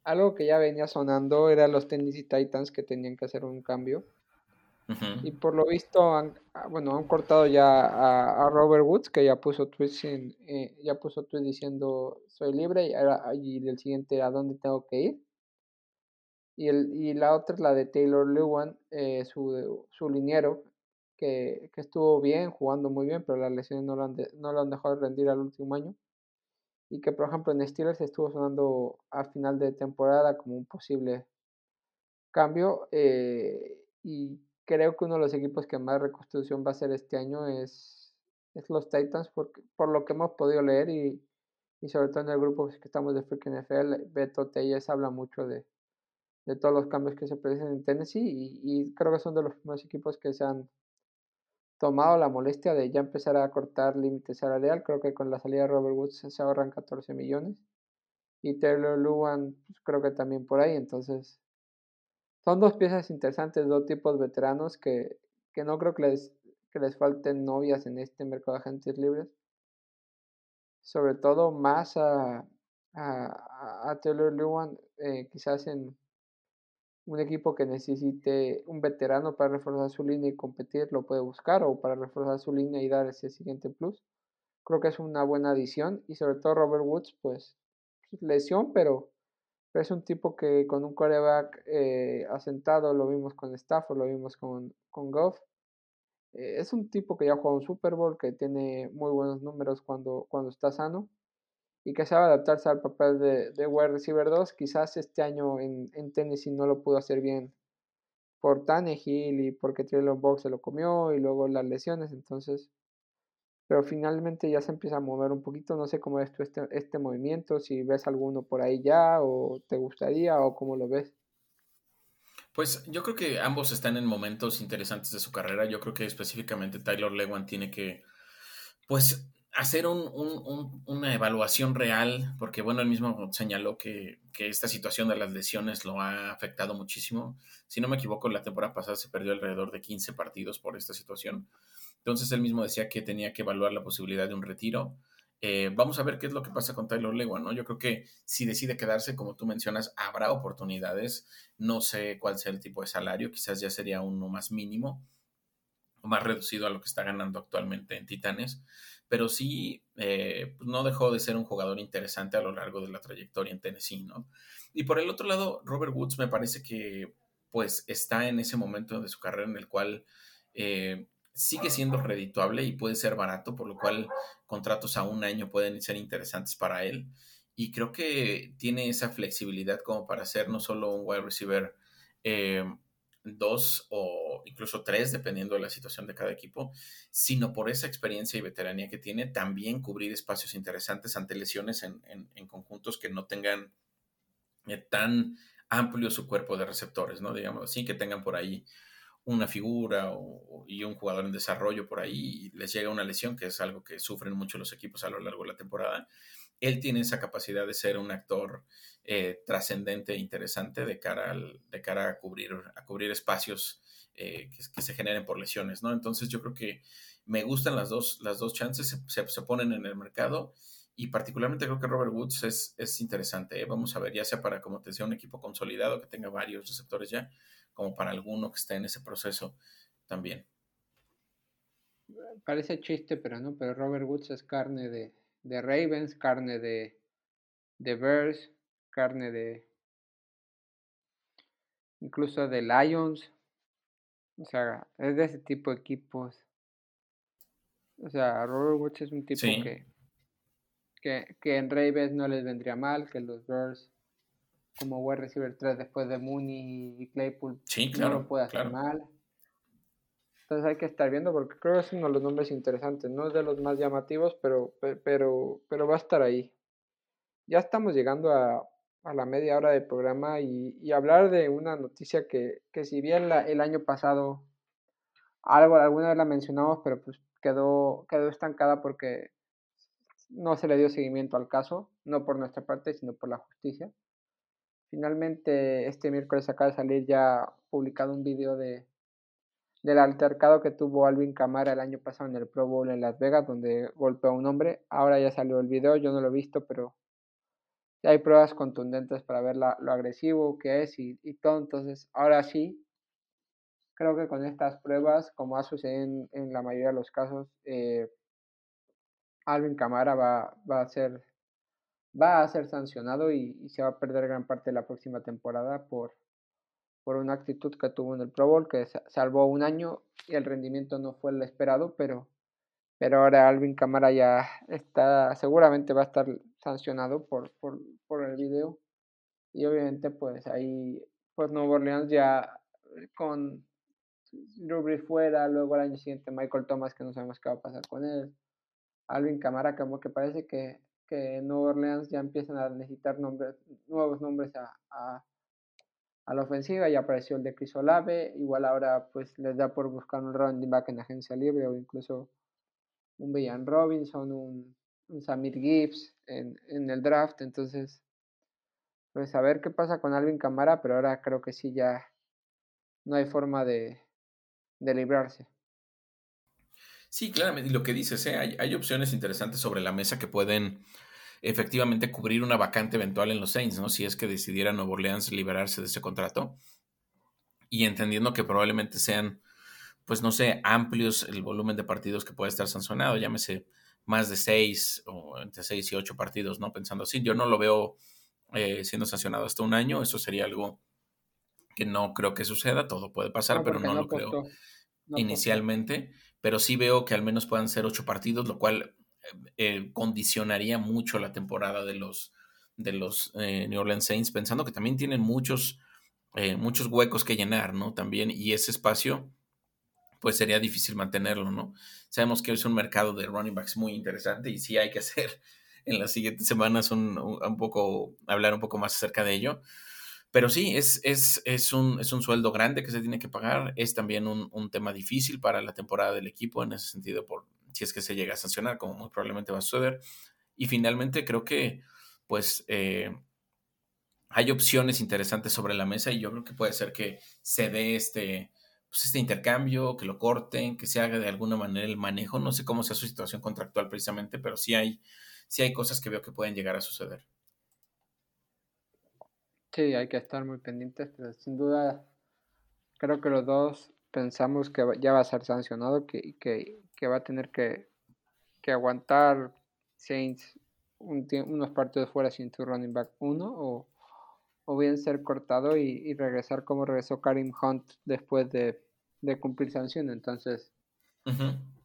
[0.03, 4.05] algo que ya venía sonando era los Tennessee Titans que tenían que hacer un cambio.
[5.23, 9.35] Y por lo visto, han, ah, bueno, han cortado ya a, Robert Woods, que ya
[9.37, 14.29] puso tweets, eh, ya puso tweets diciendo soy libre y, ahora, y el siguiente a
[14.29, 15.25] dónde tengo que ir.
[16.55, 20.63] Y, el, y la otra es la de Taylor Lewan, eh, su, su liniero,
[21.17, 24.69] que, estuvo bien, jugando muy bien, pero las lesiones no lo, han no lo han
[24.69, 25.95] dejado rendir al último año.
[26.89, 31.25] Y que, por ejemplo, en Steelers estuvo sonando a final de temporada como un posible
[32.31, 32.87] cambio.
[32.91, 37.17] Eh, y creo que uno de los equipos que más reconstrucción va a hacer este
[37.17, 38.13] año es,
[38.53, 41.21] es los Titans, porque, por lo que hemos podido leer y,
[41.81, 45.47] y sobre todo en el grupo que estamos de Freaking NFL, Beto Telles habla mucho
[45.47, 45.65] de,
[46.45, 49.43] de todos los cambios que se presentan en Tennessee y, y, creo que son de
[49.43, 50.69] los primeros equipos que se han
[51.77, 54.83] tomado la molestia de ya empezar a cortar límites salarial.
[54.83, 57.57] Creo que con la salida de Robert Woods se ahorran 14 millones
[58.41, 60.75] y Taylor Luan pues, creo que también por ahí.
[60.75, 61.39] Entonces
[62.45, 65.17] son dos piezas interesantes, dos tipos veteranos que,
[65.51, 66.31] que no creo que les,
[66.71, 69.27] que les falten novias en este mercado de agentes libres.
[70.81, 72.45] Sobre todo más a,
[72.93, 75.97] a, a Taylor Lewan, eh, quizás en
[77.07, 81.63] un equipo que necesite un veterano para reforzar su línea y competir, lo puede buscar,
[81.63, 84.03] o para reforzar su línea y dar ese siguiente plus.
[84.63, 87.55] Creo que es una buena adición y sobre todo Robert Woods, pues
[88.21, 89.09] lesión, pero
[89.81, 94.37] es un tipo que con un coreback eh, asentado, lo vimos con Stafford, lo vimos
[94.37, 95.39] con, con Goff.
[96.33, 99.81] Eh, es un tipo que ya jugado un Super Bowl, que tiene muy buenos números
[99.81, 101.09] cuando, cuando está sano
[101.83, 104.53] y que sabe adaptarse al papel de, de wide receiver 2.
[104.53, 107.53] Quizás este año en, en Tennessee no lo pudo hacer bien
[108.41, 112.11] por Tannehill y porque Traylon Box se lo comió y luego las lesiones.
[112.13, 112.69] Entonces,
[113.67, 115.75] pero finalmente ya se empieza a mover un poquito.
[115.75, 119.61] No sé cómo ves tú este, este movimiento, si ves alguno por ahí ya o
[119.67, 121.13] te gustaría o cómo lo ves.
[122.53, 125.65] Pues yo creo que ambos están en momentos interesantes de su carrera.
[125.65, 128.03] Yo creo que específicamente Tyler Lewan tiene que,
[128.87, 135.15] pues, hacer una evaluación real, porque bueno, él mismo señaló que, que, esta situación de
[135.15, 137.37] las lesiones lo ha afectado muchísimo.
[137.67, 140.93] Si no me equivoco, la temporada pasada se perdió alrededor de 15 partidos por esta
[140.93, 141.47] situación.
[142.05, 144.95] Entonces él mismo decía que tenía que evaluar la posibilidad de un retiro.
[145.41, 147.51] Eh, vamos a ver qué es lo que pasa con Taylor Lewan, ¿no?
[147.51, 151.27] Yo creo que si decide quedarse, como tú mencionas, habrá oportunidades.
[151.57, 155.03] No sé cuál sea el tipo de salario, quizás ya sería uno más mínimo
[156.05, 158.61] más reducido a lo que está ganando actualmente en Titanes,
[159.07, 162.89] pero sí eh, pues no dejó de ser un jugador interesante a lo largo de
[162.89, 164.27] la trayectoria en Tennessee, ¿no?
[164.73, 167.13] Y por el otro lado, Robert Woods me parece que
[167.51, 170.05] pues está en ese momento de su carrera en el cual
[170.53, 174.07] eh, sigue siendo redituable y puede ser barato, por lo cual
[174.45, 177.07] contratos a un año pueden ser interesantes para él.
[177.55, 181.75] Y creo que tiene esa flexibilidad como para ser no solo un wide receiver
[182.23, 182.63] eh,
[183.23, 186.71] dos o incluso tres, dependiendo de la situación de cada equipo,
[187.11, 192.47] sino por esa experiencia y veteranía que tiene, también cubrir espacios interesantes ante lesiones en,
[192.47, 193.73] conjuntos que no tengan
[194.67, 197.33] eh, tan amplio su cuerpo de receptores, ¿no?
[197.33, 198.63] Digamos así, que tengan por ahí
[199.25, 200.11] una figura
[200.67, 203.99] y un jugador en desarrollo por ahí les llega una lesión, que es algo que
[203.99, 206.07] sufren mucho los equipos a lo largo de la temporada,
[206.61, 208.63] él tiene esa capacidad de ser un actor
[209.03, 213.81] eh, trascendente e interesante de cara, de cara a, cubrir, a cubrir espacios
[214.15, 215.91] eh, que, se generen por lesiones, ¿no?
[215.91, 216.81] Entonces yo creo que
[217.25, 220.53] me gustan las dos, las dos chances, se, se, ponen en el mercado
[220.95, 223.59] y particularmente creo que Robert Woods es, es interesante.
[223.59, 223.65] ¿eh?
[223.65, 226.67] Vamos a ver, ya sea para, como te decía, un equipo consolidado que tenga varios
[226.67, 227.29] receptores ya,
[227.75, 229.55] como para alguno que esté en ese proceso
[230.07, 230.43] también.
[232.43, 236.97] Parece chiste, pero no, pero Robert Woods es carne de, de Ravens, carne de,
[237.77, 238.51] de Bears,
[238.89, 239.67] carne de
[241.99, 243.31] incluso de Lions.
[244.37, 246.39] O sea, es de ese tipo de equipos.
[248.01, 249.85] O sea, Robert Woods es un tipo que,
[251.01, 253.89] que, que en Ravens no les vendría mal, que los Bears
[254.79, 257.59] como wide receiver 3 después de Mooney y Claypool
[257.99, 259.03] no lo puede hacer mal.
[260.43, 263.27] Entonces hay que estar viendo porque creo que es uno de los nombres interesantes, no
[263.27, 266.53] es de los más llamativos, pero, pero, pero va a estar ahí.
[267.47, 268.67] Ya estamos llegando a,
[269.03, 273.01] a la media hora del programa y, y hablar de una noticia que, que si
[273.01, 274.43] bien la, el año pasado
[275.41, 279.31] algo alguna vez la mencionamos, pero pues quedó, quedó estancada porque
[280.29, 283.91] no se le dio seguimiento al caso, no por nuestra parte, sino por la justicia.
[284.95, 288.87] Finalmente, este miércoles acaba de salir ya publicado un video de,
[289.83, 293.19] del altercado que tuvo Alvin Camara el año pasado en el Pro Bowl en Las
[293.19, 294.85] Vegas, donde golpeó a un hombre.
[294.89, 296.95] Ahora ya salió el video, yo no lo he visto, pero
[298.03, 301.57] hay pruebas contundentes para ver lo agresivo que es y, todo.
[301.57, 302.81] Entonces, ahora sí,
[303.95, 308.09] creo que con estas pruebas, como ha sucedido en, la mayoría de los casos, eh,
[309.45, 311.21] Alvin Camara va, va a ser
[312.19, 315.85] va a ser sancionado y, se va a perder gran parte de la próxima temporada
[315.87, 316.13] por,
[317.03, 320.45] por una actitud que tuvo en el Pro Bowl, que salvó un año y el
[320.45, 322.27] rendimiento no fue el esperado, pero,
[322.97, 328.35] pero ahora Alvin Camara ya está, seguramente va a estar sancionado por, por, por el
[328.35, 328.79] video.
[329.53, 331.01] Y obviamente pues ahí,
[331.35, 332.59] pues Nuevo Orleans ya
[333.15, 333.65] con
[334.31, 337.87] Drew fuera, luego el año siguiente Michael Thomas, que no sabemos qué va a pasar
[337.87, 338.33] con él.
[339.07, 343.55] Alvin Camara, como que parece que, que Nueva Orleans ya empiezan a necesitar nombres,
[343.87, 346.89] nuevos nombres a, a, la ofensiva.
[346.89, 350.69] Ya apareció el de Chris Olave, igual ahora pues les da por buscar un running
[350.69, 352.29] back en agencia libre o incluso
[353.17, 354.75] un Brian Robinson, un,
[355.07, 357.41] un Samir Gibbs en, en el draft.
[357.41, 358.01] Entonces,
[359.13, 362.05] pues a ver qué pasa con Alvin Camara, pero ahora creo que sí ya
[363.05, 364.01] no hay forma de,
[364.79, 365.47] de librarse.
[367.15, 368.35] Sí, claramente, y lo que dices, ¿eh?
[368.35, 370.83] hay, hay, opciones interesantes sobre la mesa que pueden
[371.41, 373.87] efectivamente cubrir una vacante eventual en los Saints, ¿no?
[373.87, 376.59] Si es que decidiera Nuevo Orleans liberarse de ese contrato.
[377.69, 379.41] Y entendiendo que probablemente sean,
[380.03, 383.65] pues no sé, amplios el volumen de partidos que puede estar sancionado, llámese
[384.03, 386.73] más de seis o entre seis y ocho partidos, ¿no?
[386.73, 387.95] Pensando así, yo no lo veo
[388.51, 390.81] eh, siendo sancionado hasta un año, eso sería algo
[391.77, 394.43] que no creo que suceda, todo puede pasar, pero no, lo creo
[395.15, 396.11] inicialmente,
[396.45, 398.93] pero sí veo que al menos puedan ser ocho partidos, lo cual
[399.57, 402.33] eh, condicionaría mucho la temporada de los,
[402.77, 405.79] de los eh, New Orleans Saints, pensando que también tienen muchos,
[406.35, 407.95] eh, muchos huecos que llenar, ¿no?
[407.95, 409.27] También, y ese espacio,
[410.21, 411.73] pues sería difícil mantenerlo, ¿no?
[412.09, 415.41] Sabemos que es un mercado de running backs muy interesante y sí hay que hacer
[415.85, 419.63] en las siguientes semanas un, un poco, hablar un poco más acerca de ello.
[420.35, 423.71] Pero sí, es, es, es, un, es un sueldo grande que se tiene que pagar.
[423.77, 427.45] Es también un, un, tema difícil para la temporada del equipo en ese sentido, por
[427.71, 430.01] si es que se llega a sancionar, como muy probablemente va a suceder.
[430.57, 431.83] Y finalmente creo que
[432.27, 433.15] pues eh,
[434.27, 437.95] hay opciones interesantes sobre la mesa y yo creo que puede ser que se dé
[437.95, 438.51] este,
[438.89, 442.39] pues este intercambio, que lo corten, que se haga de alguna manera el manejo.
[442.39, 444.99] No sé cómo sea su situación contractual precisamente, pero sí hay,
[445.47, 447.23] sí hay cosas que veo que pueden llegar a suceder.
[449.75, 452.01] Sí, hay que estar muy pendientes, pero sin duda
[452.97, 457.17] creo que los dos pensamos que ya va a ser sancionado, que, que, que va
[457.17, 457.89] a tener que,
[458.61, 459.53] que aguantar
[459.97, 460.57] Saints
[460.99, 463.85] un unos partidos fuera sin tu running back uno o,
[464.63, 468.81] o bien ser cortado y, regresar como regresó Karim Hunt después de,
[469.19, 470.09] de cumplir sanción.
[470.09, 470.71] Entonces,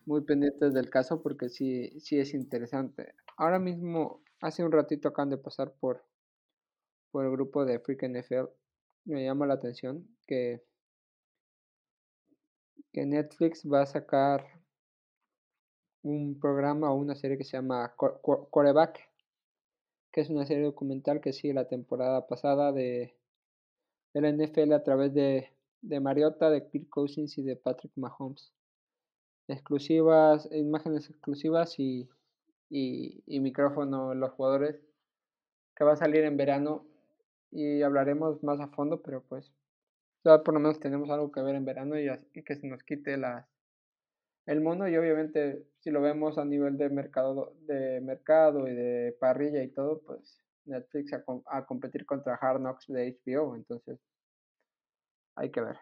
[0.06, 3.16] muy pendientes del caso porque sí, sí es interesante.
[3.36, 6.04] Ahora mismo, hace un ratito acaban de pasar por
[7.10, 8.48] por el grupo de Freak NFL,
[9.04, 10.62] me llama la atención que,
[12.92, 14.44] que Netflix va a sacar
[16.02, 19.00] un programa o una serie que se llama Coreback,
[20.12, 23.16] que es una serie documental que sigue la temporada pasada de,
[24.14, 25.50] de la NFL a través de,
[25.82, 28.52] de Mariota, de Kirk Cousins y de Patrick Mahomes.
[29.48, 32.08] Exclusivas, imágenes exclusivas y,
[32.68, 34.80] y, y micrófono los jugadores
[35.74, 36.89] que va a salir en verano
[37.50, 39.52] y hablaremos más a fondo, pero pues
[40.24, 42.82] ya por lo menos tenemos algo que ver en verano y, y que se nos
[42.82, 43.46] quite las
[44.46, 49.16] el mono y obviamente si lo vemos a nivel de mercado de mercado y de
[49.20, 53.98] parrilla y todo, pues Netflix a, a competir contra Hard Knocks de HBO, entonces
[55.36, 55.78] hay que ver.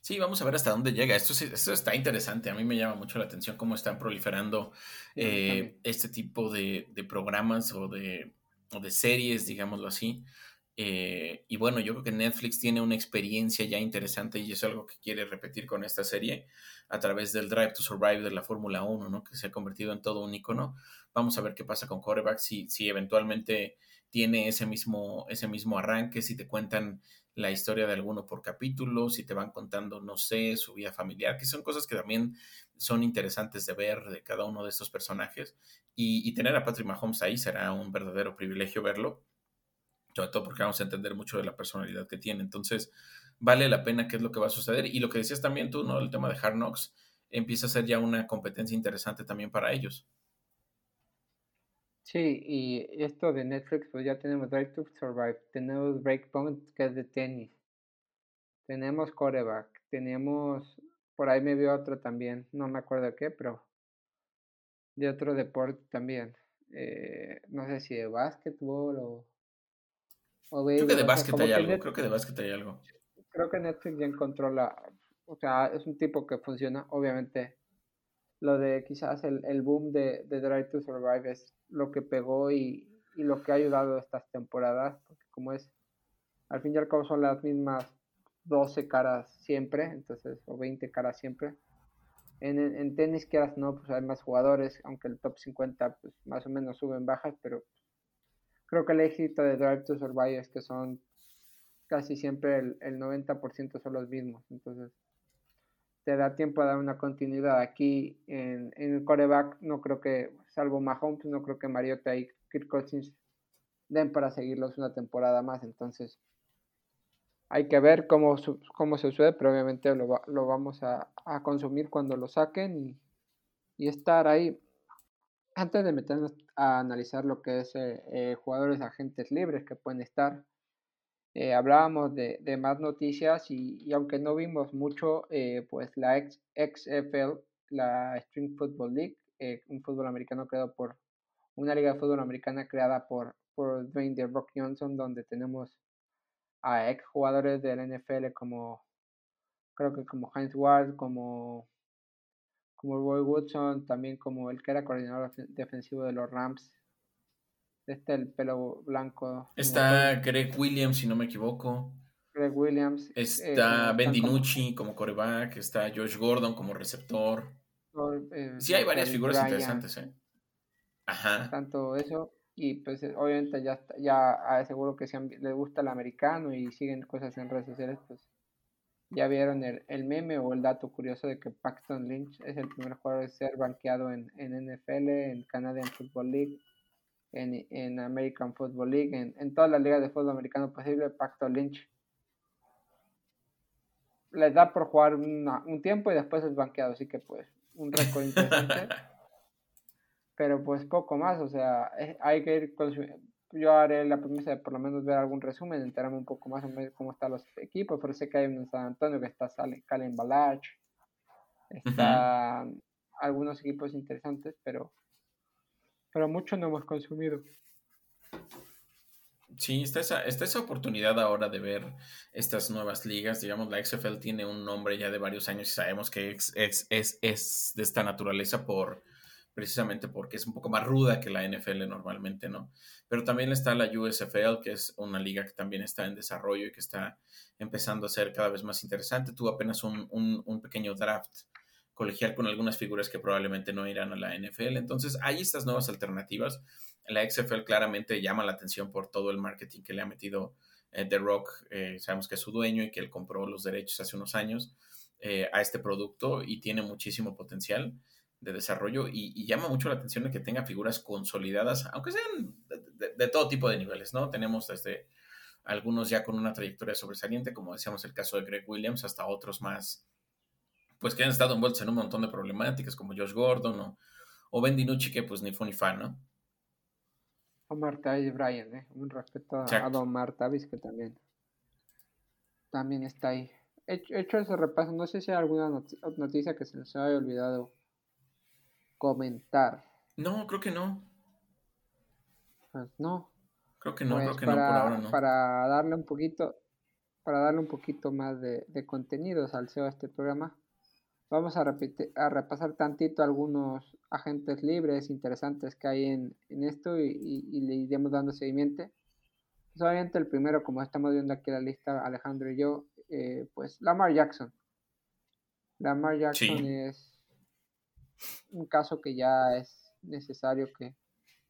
[0.00, 1.16] Sí, vamos a ver hasta dónde llega.
[1.16, 2.50] Esto, esto está interesante.
[2.50, 4.72] A mí me llama mucho la atención cómo están proliferando
[5.14, 8.34] eh, este tipo de, de programas o de,
[8.72, 10.24] o de series, digámoslo así.
[10.78, 14.86] Eh, y bueno, yo creo que Netflix tiene una experiencia ya interesante y es algo
[14.86, 16.46] que quiere repetir con esta serie
[16.88, 19.24] a través del Drive to Survive de la Fórmula 1, ¿no?
[19.24, 20.76] Que se ha convertido en todo un icono.
[21.14, 23.78] Vamos a ver qué pasa con Coreback, si, si eventualmente
[24.10, 27.00] tiene ese mismo, ese mismo arranque, si te cuentan
[27.34, 31.36] la historia de alguno por capítulo, si te van contando, no sé, su vida familiar,
[31.36, 32.34] que son cosas que también
[32.78, 35.54] son interesantes de ver de cada uno de estos personajes.
[35.98, 39.24] Y, tener a Patrick Mahomes ahí será un verdadero privilegio verlo,
[40.14, 42.42] sobre todo porque vamos a entender mucho de la personalidad que tiene.
[42.42, 42.92] Entonces,
[43.38, 44.84] vale la pena qué es lo que va a suceder.
[44.86, 45.98] Y lo que decías también tú, ¿no?
[45.98, 46.94] El tema de Hard Knocks
[47.30, 50.06] empieza a ser ya una competencia interesante también para ellos.
[52.02, 56.94] Sí, y esto de Netflix, pues ya tenemos Drive to Survive, tenemos Breakpoint, que es
[56.94, 57.50] de tenis,
[58.66, 60.80] tenemos Coreback, tenemos,
[61.16, 63.65] por ahí me vio otro también, no me acuerdo qué, pero
[64.96, 66.36] de otro deporte también.
[66.72, 69.26] Eh, no sé si de básquetbol o...
[70.50, 72.80] o creo que de básquet hay algo, creo que de básquet hay algo.
[73.28, 74.74] Creo que Netflix ya encontró la...
[75.26, 77.56] O sea, es un tipo que funciona, obviamente
[78.40, 82.50] lo de quizás el, el boom de, de, Drive to Survive es lo que pegó
[82.50, 85.70] y, y, lo que ha ayudado estas temporadas, porque como es,
[86.48, 87.90] al fin y al cabo son las mismas
[88.44, 91.54] 12 caras siempre, entonces, o 20 caras siempre.
[92.40, 96.46] En, en, tenis, quieras no, pues hay más jugadores, aunque el top 50 pues, más
[96.46, 97.62] o menos suben bajas, pero
[98.66, 101.00] creo que el éxito de Drive to Survive es que son
[101.86, 104.92] casi siempre el, el 90% son los mismos, entonces
[106.06, 107.60] te da tiempo a dar una continuidad.
[107.60, 112.28] Aquí en, en el coreback, no creo que, salvo Mahomes, no creo que Mariota y
[112.52, 113.12] Kirk Cousins
[113.88, 115.64] den para seguirlos una temporada más.
[115.64, 116.20] Entonces,
[117.48, 118.36] hay que ver cómo,
[118.74, 122.98] cómo se sucede, pero obviamente lo, lo vamos a, a, consumir cuando lo saquen
[123.78, 124.58] y, estar ahí.
[125.54, 130.02] Antes de meternos a analizar lo que es eh, eh, jugadores agentes libres que pueden
[130.02, 130.44] estar,
[131.38, 136.16] eh, hablábamos de, de, más noticias y, y, aunque no vimos mucho, eh, pues la
[136.18, 137.38] XFL,
[137.68, 140.96] la String Football League, eh, un fútbol americano creado por
[141.54, 145.76] una liga de fútbol americana creada por, por Dwayne The Rock Johnson, donde tenemos
[146.62, 148.84] a ex jugadores del NFL como
[149.74, 151.68] creo que como Heinz Ward, como
[152.76, 156.72] como Roy Woodson, también como el que era coordinador defensivo de los Rams,
[157.86, 159.52] este el pelo blanco.
[159.56, 161.92] Está Greg Williams, si no me equivoco.
[162.34, 163.10] Greg Williams.
[163.14, 165.56] Está eh, Ben DiNucci como coreback.
[165.56, 167.50] Está Josh Gordon como receptor.
[168.32, 170.12] Eh, sí, hay varias figuras interesantes, ¿eh?
[171.06, 171.48] Ajá.
[171.50, 172.35] Tanto eso.
[172.56, 177.02] Y pues eh, obviamente ya, ya seguro que si les gusta el americano y siguen
[177.02, 178.26] cosas en redes sociales, pues
[179.10, 182.68] ya vieron el, el, meme o el dato curioso de que Paxton Lynch es el
[182.68, 186.58] primer jugador de ser banqueado en, en NFL, en Canadian Football League
[187.32, 191.48] en, en American Football League, en, en todas las ligas de fútbol americano posible, Pacto
[191.48, 191.88] Lynch
[194.32, 198.24] les da por jugar un tiempo y después es banqueado, así que pues un récord
[198.24, 198.88] interesante.
[200.36, 202.74] Pero pues poco más, o sea, hay que ir
[203.52, 206.64] yo haré la promesa de por lo menos ver algún resumen, enterarme un poco más
[206.64, 209.26] o menos cómo están los equipos, pero sé que hay uno en San Antonio que
[209.26, 209.48] está
[209.86, 210.62] Calen Balach,
[211.70, 212.80] están
[213.20, 214.92] algunos equipos interesantes, pero
[216.12, 217.42] pero mucho no hemos consumido.
[219.58, 221.92] Sí, está esa, está esa oportunidad ahora de ver
[222.32, 223.40] estas nuevas ligas.
[223.40, 226.86] Digamos, la XFL tiene un nombre ya de varios años y sabemos que es, es,
[226.88, 229.02] es, es de esta naturaleza por
[229.56, 232.70] precisamente porque es un poco más ruda que la NFL normalmente, ¿no?
[233.08, 236.72] Pero también está la USFL, que es una liga que también está en desarrollo y
[236.72, 237.18] que está
[237.58, 239.32] empezando a ser cada vez más interesante.
[239.32, 241.44] Tuvo apenas un, un, pequeño draft
[241.94, 244.76] colegial con algunas figuras que probablemente no irán a la NFL.
[244.76, 246.60] Entonces, hay estas nuevas alternativas.
[247.08, 250.54] La XFL claramente llama la atención por todo el marketing que le ha metido
[250.92, 251.64] eh, The Rock.
[251.70, 254.76] Eh, sabemos que es su dueño y que él compró los derechos hace unos años
[255.20, 257.94] eh, a este producto y tiene muchísimo potencial
[258.46, 263.12] de desarrollo y, llama mucho la atención de que tenga figuras consolidadas, aunque sean de,
[263.14, 264.30] de, todo tipo de niveles, ¿no?
[264.30, 265.08] Tenemos desde
[265.64, 269.60] algunos ya con una trayectoria sobresaliente, como decíamos el caso de Greg Williams, hasta otros
[269.60, 270.06] más
[271.00, 273.98] pues que han estado envueltos en un montón de problemáticas, como Josh Gordon o,
[274.50, 276.16] o Ben DiNucci, que pues ni fue ni fan, ¿no?
[277.68, 278.86] Omar Tavis Bryan, ¿eh?
[278.94, 281.18] Un respeto a, Don Omar Tavis, que también,
[282.70, 283.50] también está ahí.
[283.88, 285.68] He hecho ese repaso, no sé si hay alguna
[286.16, 287.72] noticia que se nos haya olvidado
[288.98, 289.84] comentar.
[290.16, 291.02] No, creo que no.
[292.72, 293.30] Pues no.
[293.78, 295.10] Creo que no, creo pues que no, por ahora no.
[295.10, 296.56] Para darle un poquito,
[297.22, 300.56] para darle un poquito más de, de contenidos al SEO a este programa,
[301.28, 307.00] Vamos a, repetir, a repasar tantito algunos agentes libres interesantes que hay en, en esto
[307.00, 308.84] y, y, le iremos dando seguimiento.
[309.72, 313.80] Pues obviamente el primero, como estamos viendo aquí la lista, Alejandro y yo, eh, pues
[313.82, 314.52] Lamar Jackson.
[315.80, 317.15] Lamar Jackson es
[318.50, 320.94] un caso que ya es necesario que,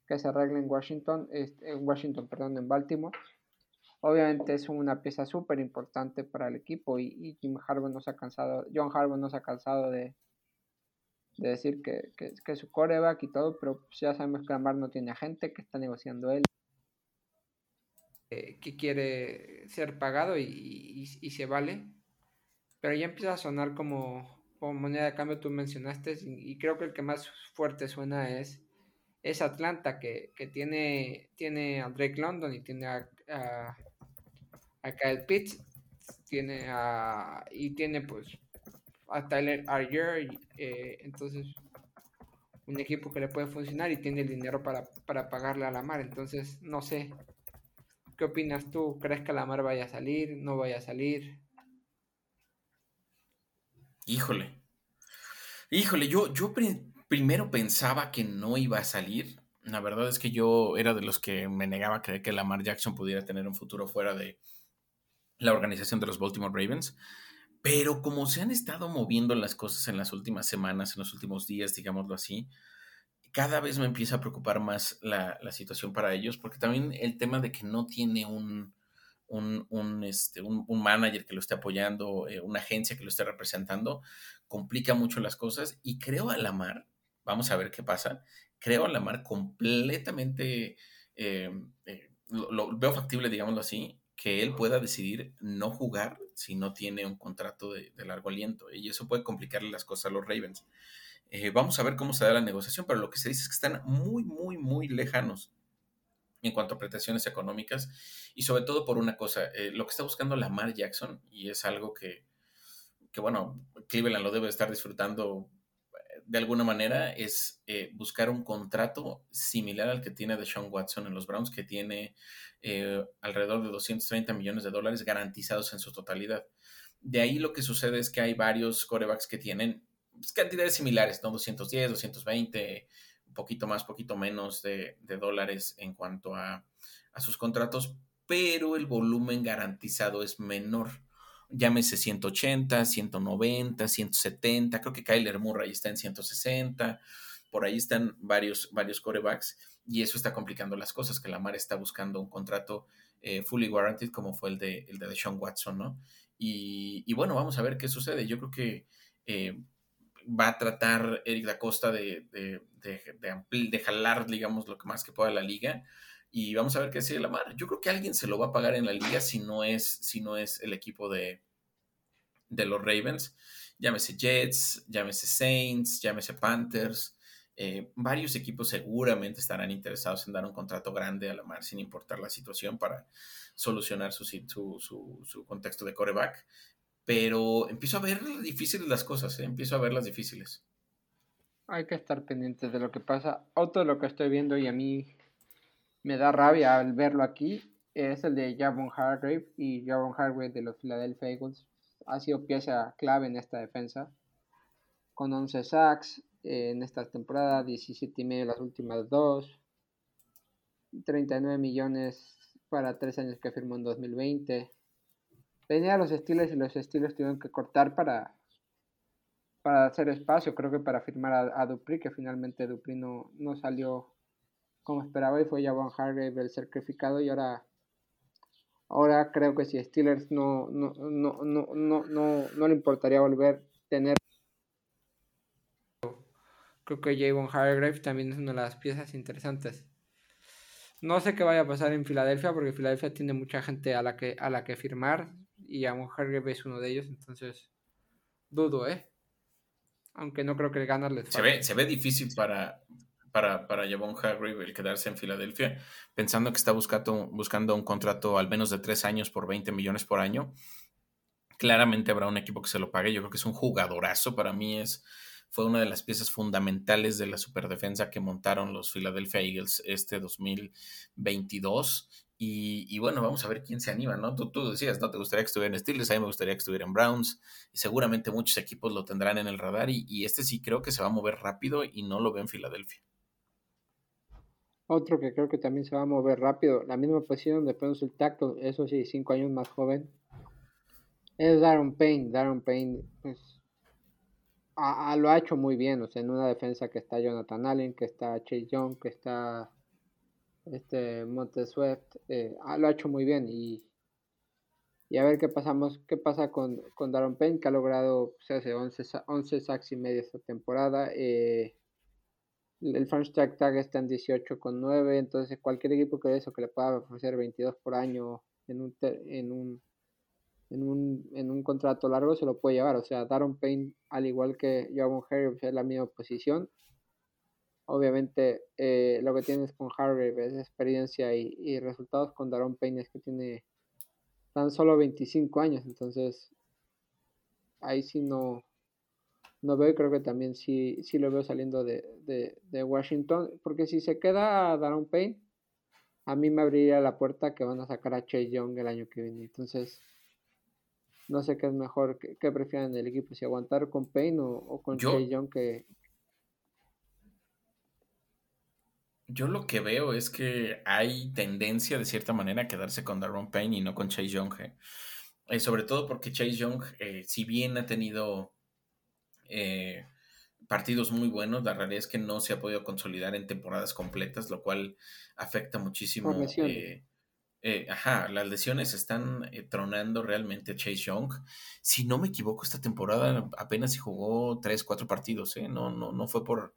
[0.07, 3.17] que se arregle en Washington, en Washington, perdón, en Baltimore.
[4.01, 8.17] Obviamente es una pieza súper importante para el equipo y, Jim Harbaugh no se ha
[8.17, 10.15] cansado, John Harbaugh no se ha cansado de,
[11.39, 14.77] de decir que, que, que su coreback y todo, pero pues ya sabemos que Lamar
[14.77, 16.43] no tiene agente, que está negociando él,
[18.31, 21.87] eh, que quiere ser pagado y, y, se vale,
[22.81, 26.85] pero ya empieza a sonar como, como moneda de cambio, tú mencionaste, y, creo que
[26.85, 28.63] el que más fuerte suena es,
[29.23, 33.77] es Atlanta, que, que tiene, tiene a Drake London y tiene a, a
[34.83, 35.59] acá el Pitts
[36.29, 38.27] tiene a, y tiene pues
[39.09, 41.47] a Tyler Arger, eh, entonces
[42.67, 45.83] un equipo que le puede funcionar y tiene el dinero para, para pagarle a la
[45.83, 47.11] mar, entonces no sé,
[48.17, 48.99] ¿qué opinas tú?
[49.01, 50.37] ¿Crees que la mar vaya a salir?
[50.37, 51.39] ¿No vaya a salir?
[54.07, 54.63] Híjole,
[55.71, 56.55] híjole, yo, yo
[57.09, 59.43] primero pensaba que no iba a salir.
[59.63, 62.63] La verdad es que yo era de los que me negaba a creer que Lamar
[62.63, 64.39] Jackson pudiera tener un futuro fuera de,
[65.39, 66.97] la organización de los Baltimore Ravens.
[67.63, 71.47] Pero como se han estado moviendo las cosas en las últimas semanas, en los últimos
[71.47, 72.49] días, digámoslo así,
[73.33, 77.41] cada vez me empieza a preocupar más la, situación para ellos, porque también el tema
[77.41, 78.75] de que no tiene un,
[79.29, 84.03] un, este, manager que lo esté apoyando, eh, una agencia que lo esté representando,
[84.49, 86.87] complica mucho las cosas y creo a la mar,
[87.25, 88.25] vamos a ver qué pasa,
[88.59, 90.77] creo a la mar completamente,
[91.17, 91.51] eh,
[91.87, 97.05] eh, lo, veo factible, digámoslo así, que él pueda decidir no jugar si no tiene
[97.05, 98.73] un contrato de, largo aliento.
[98.73, 100.65] Y eso puede complicarle las cosas a los Ravens.
[101.53, 103.55] Vamos a ver cómo se da la negociación, pero lo que se dice es que
[103.55, 105.53] están muy, muy, muy lejanos
[106.47, 107.89] en cuanto a prestaciones económicas
[108.35, 111.95] y sobre todo por una cosa, lo que está buscando Lamar Jackson y es algo
[111.95, 112.25] que,
[113.13, 115.51] que bueno, Cleveland lo debe estar disfrutando
[116.27, 121.15] de alguna manera es eh, buscar un contrato similar al que tiene Deshaun Watson en
[121.15, 122.17] los Browns, que tiene
[122.63, 126.45] eh, alrededor de 230 millones de dólares garantizados en su totalidad.
[127.01, 131.21] De ahí lo que sucede es que hay varios corebacks que tienen pues, cantidades similares,
[131.23, 131.31] ¿no?
[131.31, 132.89] 210, 220, un
[133.37, 136.65] poquito más, poquito menos de, dólares en cuanto a,
[137.19, 140.91] sus contratos, pero el volumen garantizado es menor
[141.49, 147.01] llámese 180, 190, 170, creo que Kyler Murray está en 160,
[147.51, 149.57] por ahí están varios, varios corebacks
[149.87, 152.87] y eso está complicando las cosas, que la Lamar está buscando un contrato
[153.23, 155.99] eh, fully guaranteed como fue el de, el de Sean Watson, ¿no?
[156.39, 158.27] Y, bueno, vamos a ver qué sucede.
[158.27, 158.87] Yo creo que
[159.27, 159.59] eh,
[160.29, 165.13] va a tratar Eric Da Costa de, de, de, jalar, digamos, lo que más que
[165.13, 165.85] pueda la liga
[166.31, 167.55] y vamos a ver qué decide Lamar.
[167.57, 169.85] Yo creo que alguien se lo va a pagar en la liga si no es,
[169.85, 171.43] si no es el equipo de,
[172.49, 173.35] de los Ravens.
[173.79, 177.17] Llámese Jets, llámese Saints, llámese Panthers.
[177.57, 182.19] Eh, varios equipos seguramente estarán interesados en dar un contrato grande a Lamar sin importar
[182.19, 183.07] la situación para
[183.55, 186.47] solucionar su, su, su, contexto de coreback.
[187.07, 189.45] Pero empiezo a ver difíciles las cosas, ¿eh?
[189.45, 190.63] empiezo a ver las difíciles.
[191.69, 193.45] Hay que estar pendientes de lo que pasa.
[193.55, 195.07] Otro de lo que estoy viendo y a mí
[196.03, 200.63] me da rabia al verlo aquí es el de Javon Hargrave y Javon Hargrave de
[200.63, 201.65] los Philadelphia Eagles
[202.07, 204.11] ha sido pieza clave en esta defensa
[205.15, 209.59] con 11 sacks en esta temporada, 17 y medio las últimas dos,
[211.05, 212.39] 39 millones
[212.69, 214.71] para tres años que firmó en 2020.
[215.69, 218.33] Venía los estilos y los estilos tuvieron que cortar para,
[219.63, 224.15] para hacer espacio, creo que para firmar a, Dupri, que finalmente Dupri no, no salió
[224.85, 227.65] como esperaba y fue Javon Hargrave el sacrificado y ahora
[228.89, 233.57] ahora creo que si Steelers no no, no, no, no, no, no le importaría volver
[233.57, 234.17] a tener.
[236.85, 239.85] Creo que Javon Hargrave también es una de las piezas interesantes.
[241.01, 244.17] No sé qué vaya a pasar en Filadelfia porque Filadelfia tiene mucha gente a la
[244.17, 245.33] que a la que firmar
[245.69, 247.71] y Javon Hargrave es uno de ellos entonces
[248.51, 249.09] dudo eh
[250.17, 252.83] aunque no creo que el ganar les se ve, se ve difícil para,
[253.37, 255.79] para, para Javon Hargrave el quedarse en Filadelfia,
[256.15, 260.07] pensando que está buscando, buscando un contrato al menos de tres años por 20 millones
[260.07, 260.55] por año.
[261.59, 263.13] Claramente habrá un equipo que se lo pague.
[263.13, 264.35] Yo creo que es un jugadorazo.
[264.35, 265.05] Para mí es,
[265.51, 270.19] fue una de las piezas fundamentales de la superdefensa que montaron los Philadelphia Eagles este
[270.19, 272.09] 2022.
[272.39, 274.35] Y, bueno, vamos a ver quién se anima, ¿no?
[274.35, 275.11] Tú, decías, ¿no?
[275.11, 277.41] Te gustaría que estuviera en Steelers, a mí me gustaría que estuviera en Browns,
[277.73, 281.01] y seguramente muchos equipos lo tendrán en el radar, y, este sí creo que se
[281.01, 283.01] va a mover rápido y no lo ve en Filadelfia.
[284.87, 288.13] Otro que creo que también se va a mover rápido, la misma posición de el
[288.13, 290.11] tacto, eso sí, cinco años más joven,
[291.39, 292.31] es Darren Payne.
[292.31, 293.61] Darren Payne, pues,
[294.77, 298.05] lo ha hecho muy bien, o sea, en una defensa que está Jonathan Allen, que
[298.05, 299.71] está Chase Young, que está
[300.73, 303.85] este Monteswift, eh, lo ha hecho muy bien y,
[305.09, 308.55] y a ver qué pasamos, qué pasa con, con Darren Payne, que ha logrado, se
[308.55, 311.11] hace 11, 11 sacks y medio esta temporada.
[311.15, 311.77] Eh,
[312.81, 317.77] el Franchise Tag está en 18,9, entonces cualquier equipo que que le pueda ofrecer 22
[317.83, 319.83] por año en un, en un,
[320.71, 322.97] en un, en un contrato largo se lo puede llevar.
[322.97, 326.69] O sea, Daron Payne, al igual que Javon Harry, es la misma posición.
[327.87, 333.09] Obviamente, eh, lo que tienes con Harry es experiencia y, resultados con Daron Payne es
[333.09, 333.65] que tiene
[334.53, 336.51] tan solo 25 años, entonces
[337.81, 338.65] ahí sí no,
[339.63, 344.19] no veo creo que también sí, sí lo veo saliendo de, Washington, porque si se
[344.19, 345.39] queda Daron Payne,
[346.25, 349.07] a mí me abriría la puerta que van a sacar a Chase Young el año
[349.09, 349.45] que viene.
[349.45, 350.03] Entonces,
[351.29, 354.83] no sé qué es mejor, qué, qué prefieren el equipo, si aguantar con Payne o,
[354.83, 355.85] con Chase Young que...
[359.29, 363.51] Yo lo que veo es que hay tendencia de cierta manera a quedarse con Daron
[363.51, 364.55] Payne y no con Chase Young.
[364.61, 364.75] ¿eh?
[365.49, 366.85] Eh, sobre todo porque Chase Young,
[367.25, 368.53] si bien ha tenido
[370.69, 374.51] partidos muy buenos, la realidad es que no se ha podido consolidar en temporadas completas,
[374.51, 374.97] lo cual
[375.37, 376.35] afecta muchísimo.
[377.69, 381.33] Eh, ajá, las lesiones están eh, tronando realmente a Chase Young.
[381.83, 385.69] Si no me equivoco, esta temporada apenas se jugó tres, cuatro partidos, ¿eh?
[385.69, 386.77] No, no, no fue por,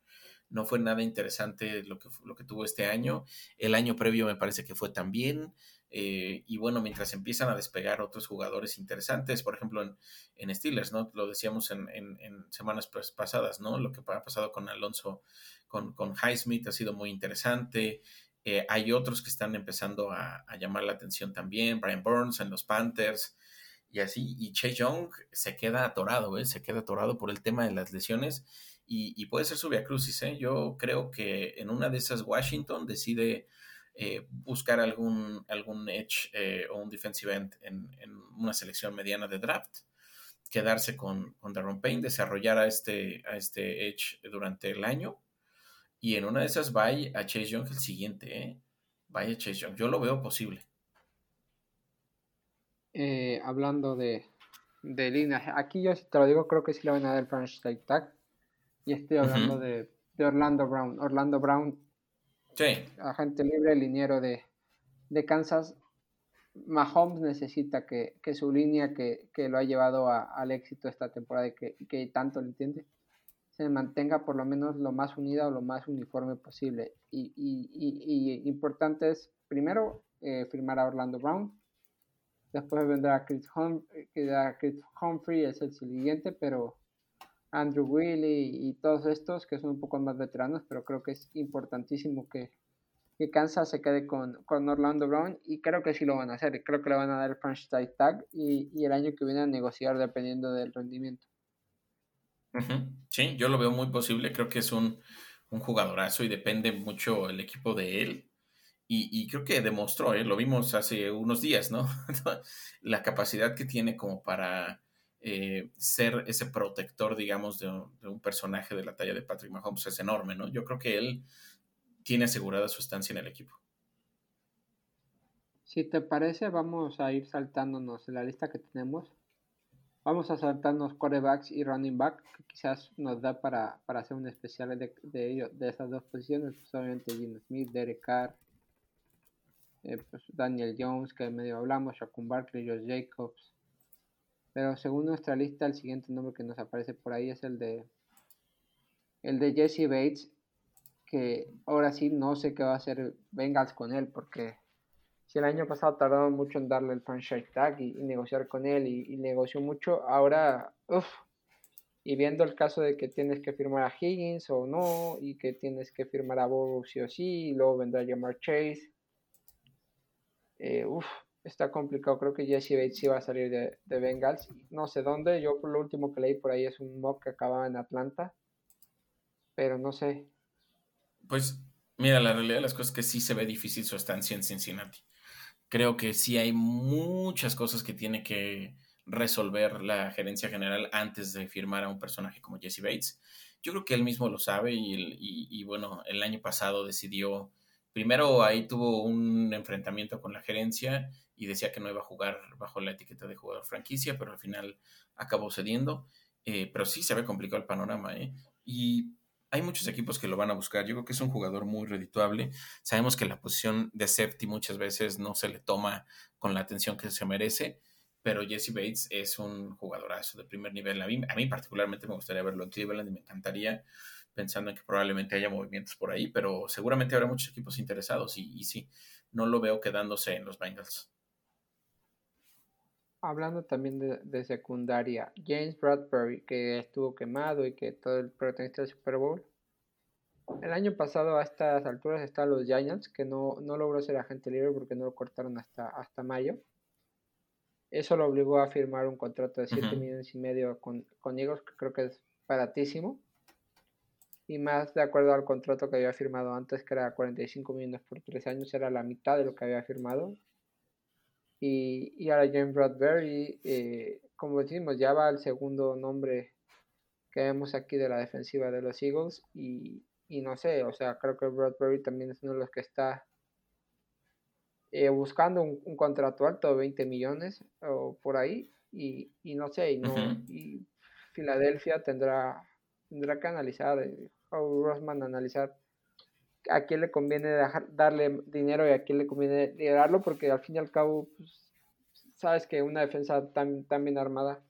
[0.49, 3.25] no fue nada interesante lo que, lo que tuvo este año.
[3.57, 5.53] El año previo me parece que fue también.
[5.91, 9.97] Eh, y bueno, mientras empiezan a despegar otros jugadores interesantes, por ejemplo en,
[10.35, 11.09] en Steelers, ¿no?
[11.15, 13.79] Lo decíamos en, en, semanas pasadas, ¿no?
[13.79, 15.23] Lo que ha pasado con Alonso,
[15.67, 18.01] con, con Highsmith ha sido muy interesante.
[18.45, 22.63] Eh, hay otros que están empezando a, llamar la atención también, Brian Burns en los
[22.63, 23.37] Panthers
[23.91, 26.45] y así, y Chase Young se queda atorado, ¿eh?
[26.45, 28.45] se queda atorado por el tema de las lesiones
[28.91, 30.21] y, puede ser su via crucis.
[30.23, 30.37] ¿eh?
[30.37, 33.47] Yo creo que en una de esas Washington decide
[33.93, 36.31] eh, buscar algún, algún edge
[36.71, 37.89] o un defensive end en,
[38.37, 39.79] una selección mediana de draft,
[40.49, 45.19] quedarse con, con Darren Payne, desarrollar a este, a este edge durante el año
[46.01, 48.61] y en una de esas vaya a Chase Young el siguiente, ¿eh?
[49.09, 49.75] Vaya Chase Young.
[49.75, 50.65] Yo lo veo posible.
[52.93, 54.25] Eh, hablando de,
[54.81, 57.27] de líneas, aquí yo te lo digo, creo que sí le van a dar el
[57.27, 58.13] franchise tag.
[58.89, 59.87] Y estoy hablando de,
[60.17, 60.99] Orlando Brown.
[60.99, 61.77] Orlando Brown,
[62.55, 62.65] sí.
[62.97, 64.41] agente libre, liniero de,
[65.11, 65.75] de Kansas.
[66.65, 71.75] Mahomes necesita que, su línea que, lo ha llevado al éxito esta temporada y que,
[71.87, 72.87] que tanto le entiende,
[73.51, 76.93] se mantenga por lo menos lo más unida o lo más uniforme posible.
[77.11, 81.53] Y, y, importante es, primero, eh, firmar a Orlando Brown.
[82.53, 83.47] Después vendrá Chris,
[84.59, 86.79] Chris Humphrey, es el siguiente, pero
[87.51, 91.29] Andrew Willy y todos estos que son un poco más veteranos, pero creo que es
[91.33, 92.51] importantísimo que,
[93.17, 96.35] que Kansas se quede con, con, Orlando Brown y creo que sí lo van a
[96.35, 96.63] hacer.
[96.63, 99.41] Creo que le van a dar el franchise tag y, y el año que viene
[99.41, 101.25] a negociar dependiendo del rendimiento.
[103.09, 104.31] Sí, yo lo veo muy posible.
[104.31, 104.99] Creo que es un,
[105.49, 108.31] jugadorazo y depende mucho el equipo de él.
[108.91, 110.23] Y, creo que demostró, ¿eh?
[110.23, 111.87] lo vimos hace unos días, ¿no?
[112.81, 114.81] la capacidad que tiene como para
[115.21, 119.99] eh, ser ese protector, digamos, de, un personaje de la talla de Patrick Mahomes es
[119.99, 120.47] enorme, ¿no?
[120.47, 121.23] Yo creo que él
[122.03, 123.55] tiene asegurada su estancia en el equipo.
[125.63, 129.11] Si te parece, vamos a ir saltándonos la lista que tenemos
[130.09, 134.69] Vamos a saltarnos quarterbacks y running back, que quizás nos da para, hacer un especial
[134.79, 136.55] de, de, de esas dos posiciones.
[136.55, 138.35] Pues obviamente Gino Smith, Derek Carr,
[139.83, 143.53] eh, pues Daniel Jones, que medio hablamos, Shaquem Barkley, Josh Jacobs.
[144.59, 147.85] Pero según nuestra lista, el siguiente nombre que nos aparece por ahí es el de
[149.23, 150.29] el de Jesse Bates,
[151.05, 154.57] que ahora sí no sé qué va a hacer Bengals con él, porque
[155.27, 158.85] si el año pasado tardaron mucho en darle el franchise tag y, negociar con él
[158.85, 161.07] y, negoció mucho, ahora, uff,
[162.03, 165.53] y viendo el caso de que tienes que firmar a Higgins o no, y que
[165.53, 168.91] tienes que firmar a Bobo sí o sí, y luego vendrá a llamar Chase,
[170.57, 171.05] eh, uff,
[171.43, 172.19] está complicado.
[172.19, 175.71] Creo que Jesse Bates iba a salir de, de, Bengals, no sé dónde, yo por
[175.71, 178.33] lo último que leí por ahí es un mock que acababa en Atlanta,
[179.55, 180.27] pero no sé.
[181.27, 181.59] Pues
[181.97, 184.43] mira, la realidad de las cosas es que sí se ve difícil su estancia en
[184.43, 184.99] Cincinnati
[185.69, 188.75] creo que sí hay muchas cosas que tiene que
[189.05, 193.21] resolver la gerencia general antes de firmar a un personaje como Jesse Bates.
[193.61, 197.51] Yo creo que él mismo lo sabe y, bueno, el año pasado decidió,
[197.93, 201.09] primero ahí tuvo un enfrentamiento con la gerencia
[201.39, 204.37] y decía que no iba a jugar bajo la etiqueta de jugador franquicia, pero al
[204.37, 204.77] final
[205.15, 206.05] acabó cediendo.
[206.43, 208.13] Eh, pero sí se ve complicado el panorama.
[208.15, 208.33] ¿eh?
[208.65, 209.13] Y
[209.51, 210.85] hay muchos equipos que lo van a buscar.
[210.85, 212.51] Yo creo que es un jugador muy redituable.
[212.83, 216.05] Sabemos que la posición de safety muchas veces no se le toma
[216.37, 217.79] con la atención que se merece,
[218.21, 221.01] pero Jesse Bates es un jugadorazo de primer nivel.
[221.01, 223.85] A mí, particularmente me gustaría verlo en Cleveland y me encantaría,
[224.33, 228.51] pensando en que probablemente haya movimientos por ahí, pero seguramente habrá muchos equipos interesados y,
[228.59, 228.89] y sí,
[229.31, 231.09] no lo veo quedándose en los Bengals.
[233.21, 238.91] Hablando también de, secundaria, James Bradbury, que estuvo quemado y que todo el protagonista del
[238.91, 239.43] Super Bowl.
[240.61, 244.71] El año pasado a estas alturas están los Giants, que no, logró ser agente libre
[244.71, 246.57] porque no lo cortaron hasta, hasta mayo.
[247.91, 251.61] Eso lo obligó a firmar un contrato de 7 millones y medio con, con Eagles,
[251.61, 253.19] que creo que es baratísimo.
[254.47, 258.21] Y más de acuerdo al contrato que había firmado antes, que era 45 millones por
[258.21, 260.35] 3 años, era la mitad de lo que había firmado.
[261.59, 266.53] Y, y ahora James Bradbury, eh, como decimos, ya va el segundo nombre
[267.31, 269.41] que vemos aquí de la defensiva de los Eagles.
[269.53, 272.81] Y, y no sé, o sea, creo que Bradbury también es uno de los que
[272.81, 273.25] está
[274.91, 279.91] eh, buscando un, contrato alto de 20 millones o por ahí y, y no sé,
[279.91, 280.15] y, no,
[280.47, 280.87] y
[281.33, 282.63] Filadelfia tendrá,
[283.07, 284.17] tendrá que analizar, eh,
[284.49, 285.77] o Rossman analizar
[286.69, 287.49] a quién le conviene
[287.91, 291.71] darle dinero y a quién le conviene liderarlo, porque al fin y al cabo, pues,
[292.35, 294.61] sabes que una defensa tan, tan bien armada,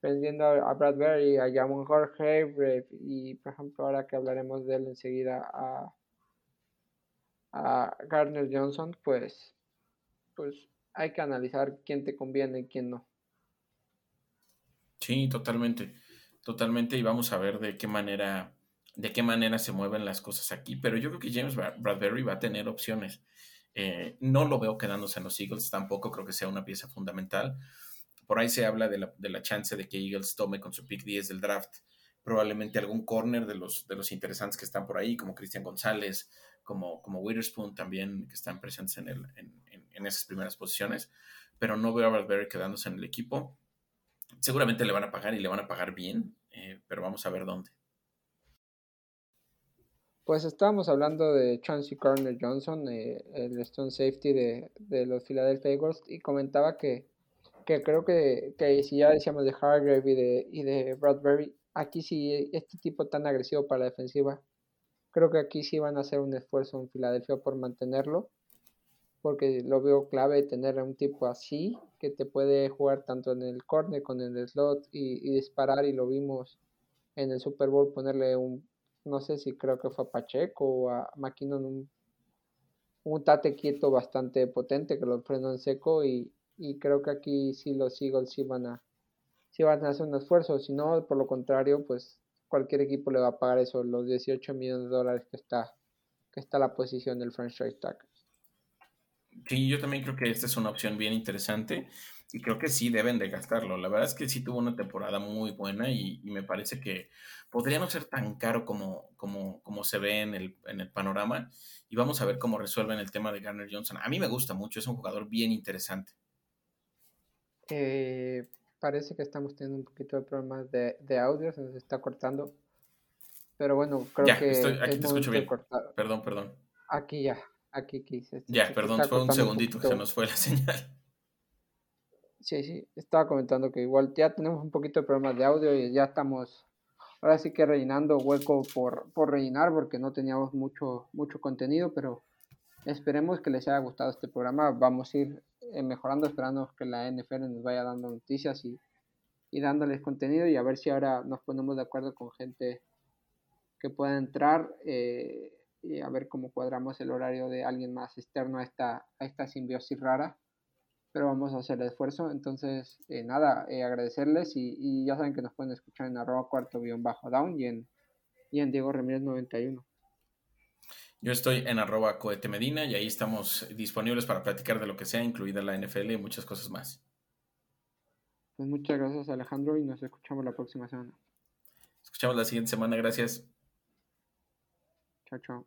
[0.00, 2.54] prendiendo a Bradbury, a Jamon Jorge,
[2.90, 5.94] y por ejemplo, ahora que hablaremos de él enseguida, a,
[7.52, 9.54] a Gardner Johnson, pues,
[10.34, 13.06] pues hay que analizar quién te conviene y quién no.
[15.00, 15.94] Sí, totalmente,
[16.42, 18.54] totalmente, y vamos a ver de qué manera
[18.94, 22.34] de qué manera se mueven las cosas aquí, pero yo creo que James Bradbury va
[22.34, 23.22] a tener opciones.
[23.74, 27.58] Eh, no lo veo quedándose en los Eagles, tampoco creo que sea una pieza fundamental.
[28.26, 31.28] Por ahí se habla de la, chance de que Eagles tome con su pick 10
[31.28, 31.76] del draft
[32.22, 36.30] probablemente algún corner de los, de los interesantes que están por ahí, como Cristian González,
[36.62, 41.10] como, como Witherspoon también, que están presentes en, el, en, esas primeras posiciones,
[41.58, 43.56] pero no veo a Bradbury quedándose en el equipo.
[44.40, 47.30] Seguramente le van a pagar y le van a pagar bien, eh, pero vamos a
[47.30, 47.70] ver dónde.
[50.24, 55.72] Pues estábamos hablando de Chauncey Corner Johnson, eh, el Stone Safety de, de, los Philadelphia
[55.72, 57.04] Eagles, y comentaba que,
[57.66, 62.02] que creo que, que, si ya decíamos de Hargrave y de, y de Bradbury, aquí
[62.02, 64.40] sí, este tipo tan agresivo para la defensiva,
[65.10, 68.30] creo que aquí sí van a hacer un esfuerzo en Filadelfia por mantenerlo,
[69.22, 73.42] porque lo veo clave tener a un tipo así, que te puede jugar tanto en
[73.42, 76.60] el corner como en el slot y, y disparar, y lo vimos
[77.16, 78.64] en el Super Bowl ponerle un
[79.04, 81.90] no sé si creo que fue a Pacheco o a McKinnon un,
[83.04, 86.32] un tate quieto bastante potente que lo frenó en seco y,
[86.78, 88.82] creo que aquí sí los Eagles sí van a
[89.58, 93.38] a hacer un esfuerzo, si no, por lo contrario, pues cualquier equipo le va a
[93.38, 95.74] pagar eso, los 18 millones de dólares que está
[96.32, 97.98] que está la posición del franchise tag.
[99.46, 101.88] Sí, yo también creo que esta es una opción bien interesante
[102.32, 103.76] y creo que sí deben de gastarlo.
[103.76, 107.10] La verdad es que sí tuvo una temporada muy buena y, me parece que
[107.50, 111.50] podría no ser tan caro como, como, como se ve en el, en el, panorama.
[111.90, 113.98] Y vamos a ver cómo resuelven el tema de Garner Johnson.
[114.02, 116.12] A mí me gusta mucho, es un jugador bien interesante.
[117.68, 122.54] Eh, parece que estamos teniendo un poquito de problemas de, audio, se nos está cortando.
[123.58, 124.50] Pero bueno, creo que.
[124.52, 125.46] Estoy, aquí te escucho bien.
[125.94, 126.54] Perdón, perdón.
[126.88, 127.38] Aquí ya,
[127.70, 128.42] aquí quise.
[128.48, 131.01] Ya, perdón, fue un segundito que se nos fue la señal.
[132.42, 135.92] Sí, sí, estaba comentando que igual ya tenemos un poquito de problemas de audio y
[135.92, 136.66] ya estamos
[137.20, 142.24] ahora sí que rellenando hueco por, por rellenar porque no teníamos mucho, mucho contenido, pero
[142.84, 144.72] esperemos que les haya gustado este programa.
[144.72, 148.76] Vamos a ir eh, mejorando, esperando que la NFL nos vaya dando noticias y,
[149.52, 152.82] y dándoles contenido y a ver si ahora nos ponemos de acuerdo con gente
[153.78, 158.58] que pueda entrar eh, y a ver cómo cuadramos el horario de alguien más externo
[158.58, 160.36] a esta, a esta simbiosis rara
[161.12, 162.30] pero vamos a hacer el esfuerzo.
[162.30, 166.80] Entonces, eh, nada, eh, agradecerles y, ya saben que nos pueden escuchar en arroba cuarto
[166.80, 167.86] guion bajo down y en,
[168.50, 169.84] y en Diego Ramírez 91.
[171.20, 175.04] Yo estoy en arroba cohete medina y ahí estamos disponibles para platicar de lo que
[175.04, 177.04] sea, incluida la NFL y muchas cosas más.
[178.56, 181.12] Pues muchas gracias Alejandro y nos escuchamos la próxima semana.
[182.02, 183.46] Escuchamos la siguiente semana, gracias.
[185.26, 185.66] Chao, chao.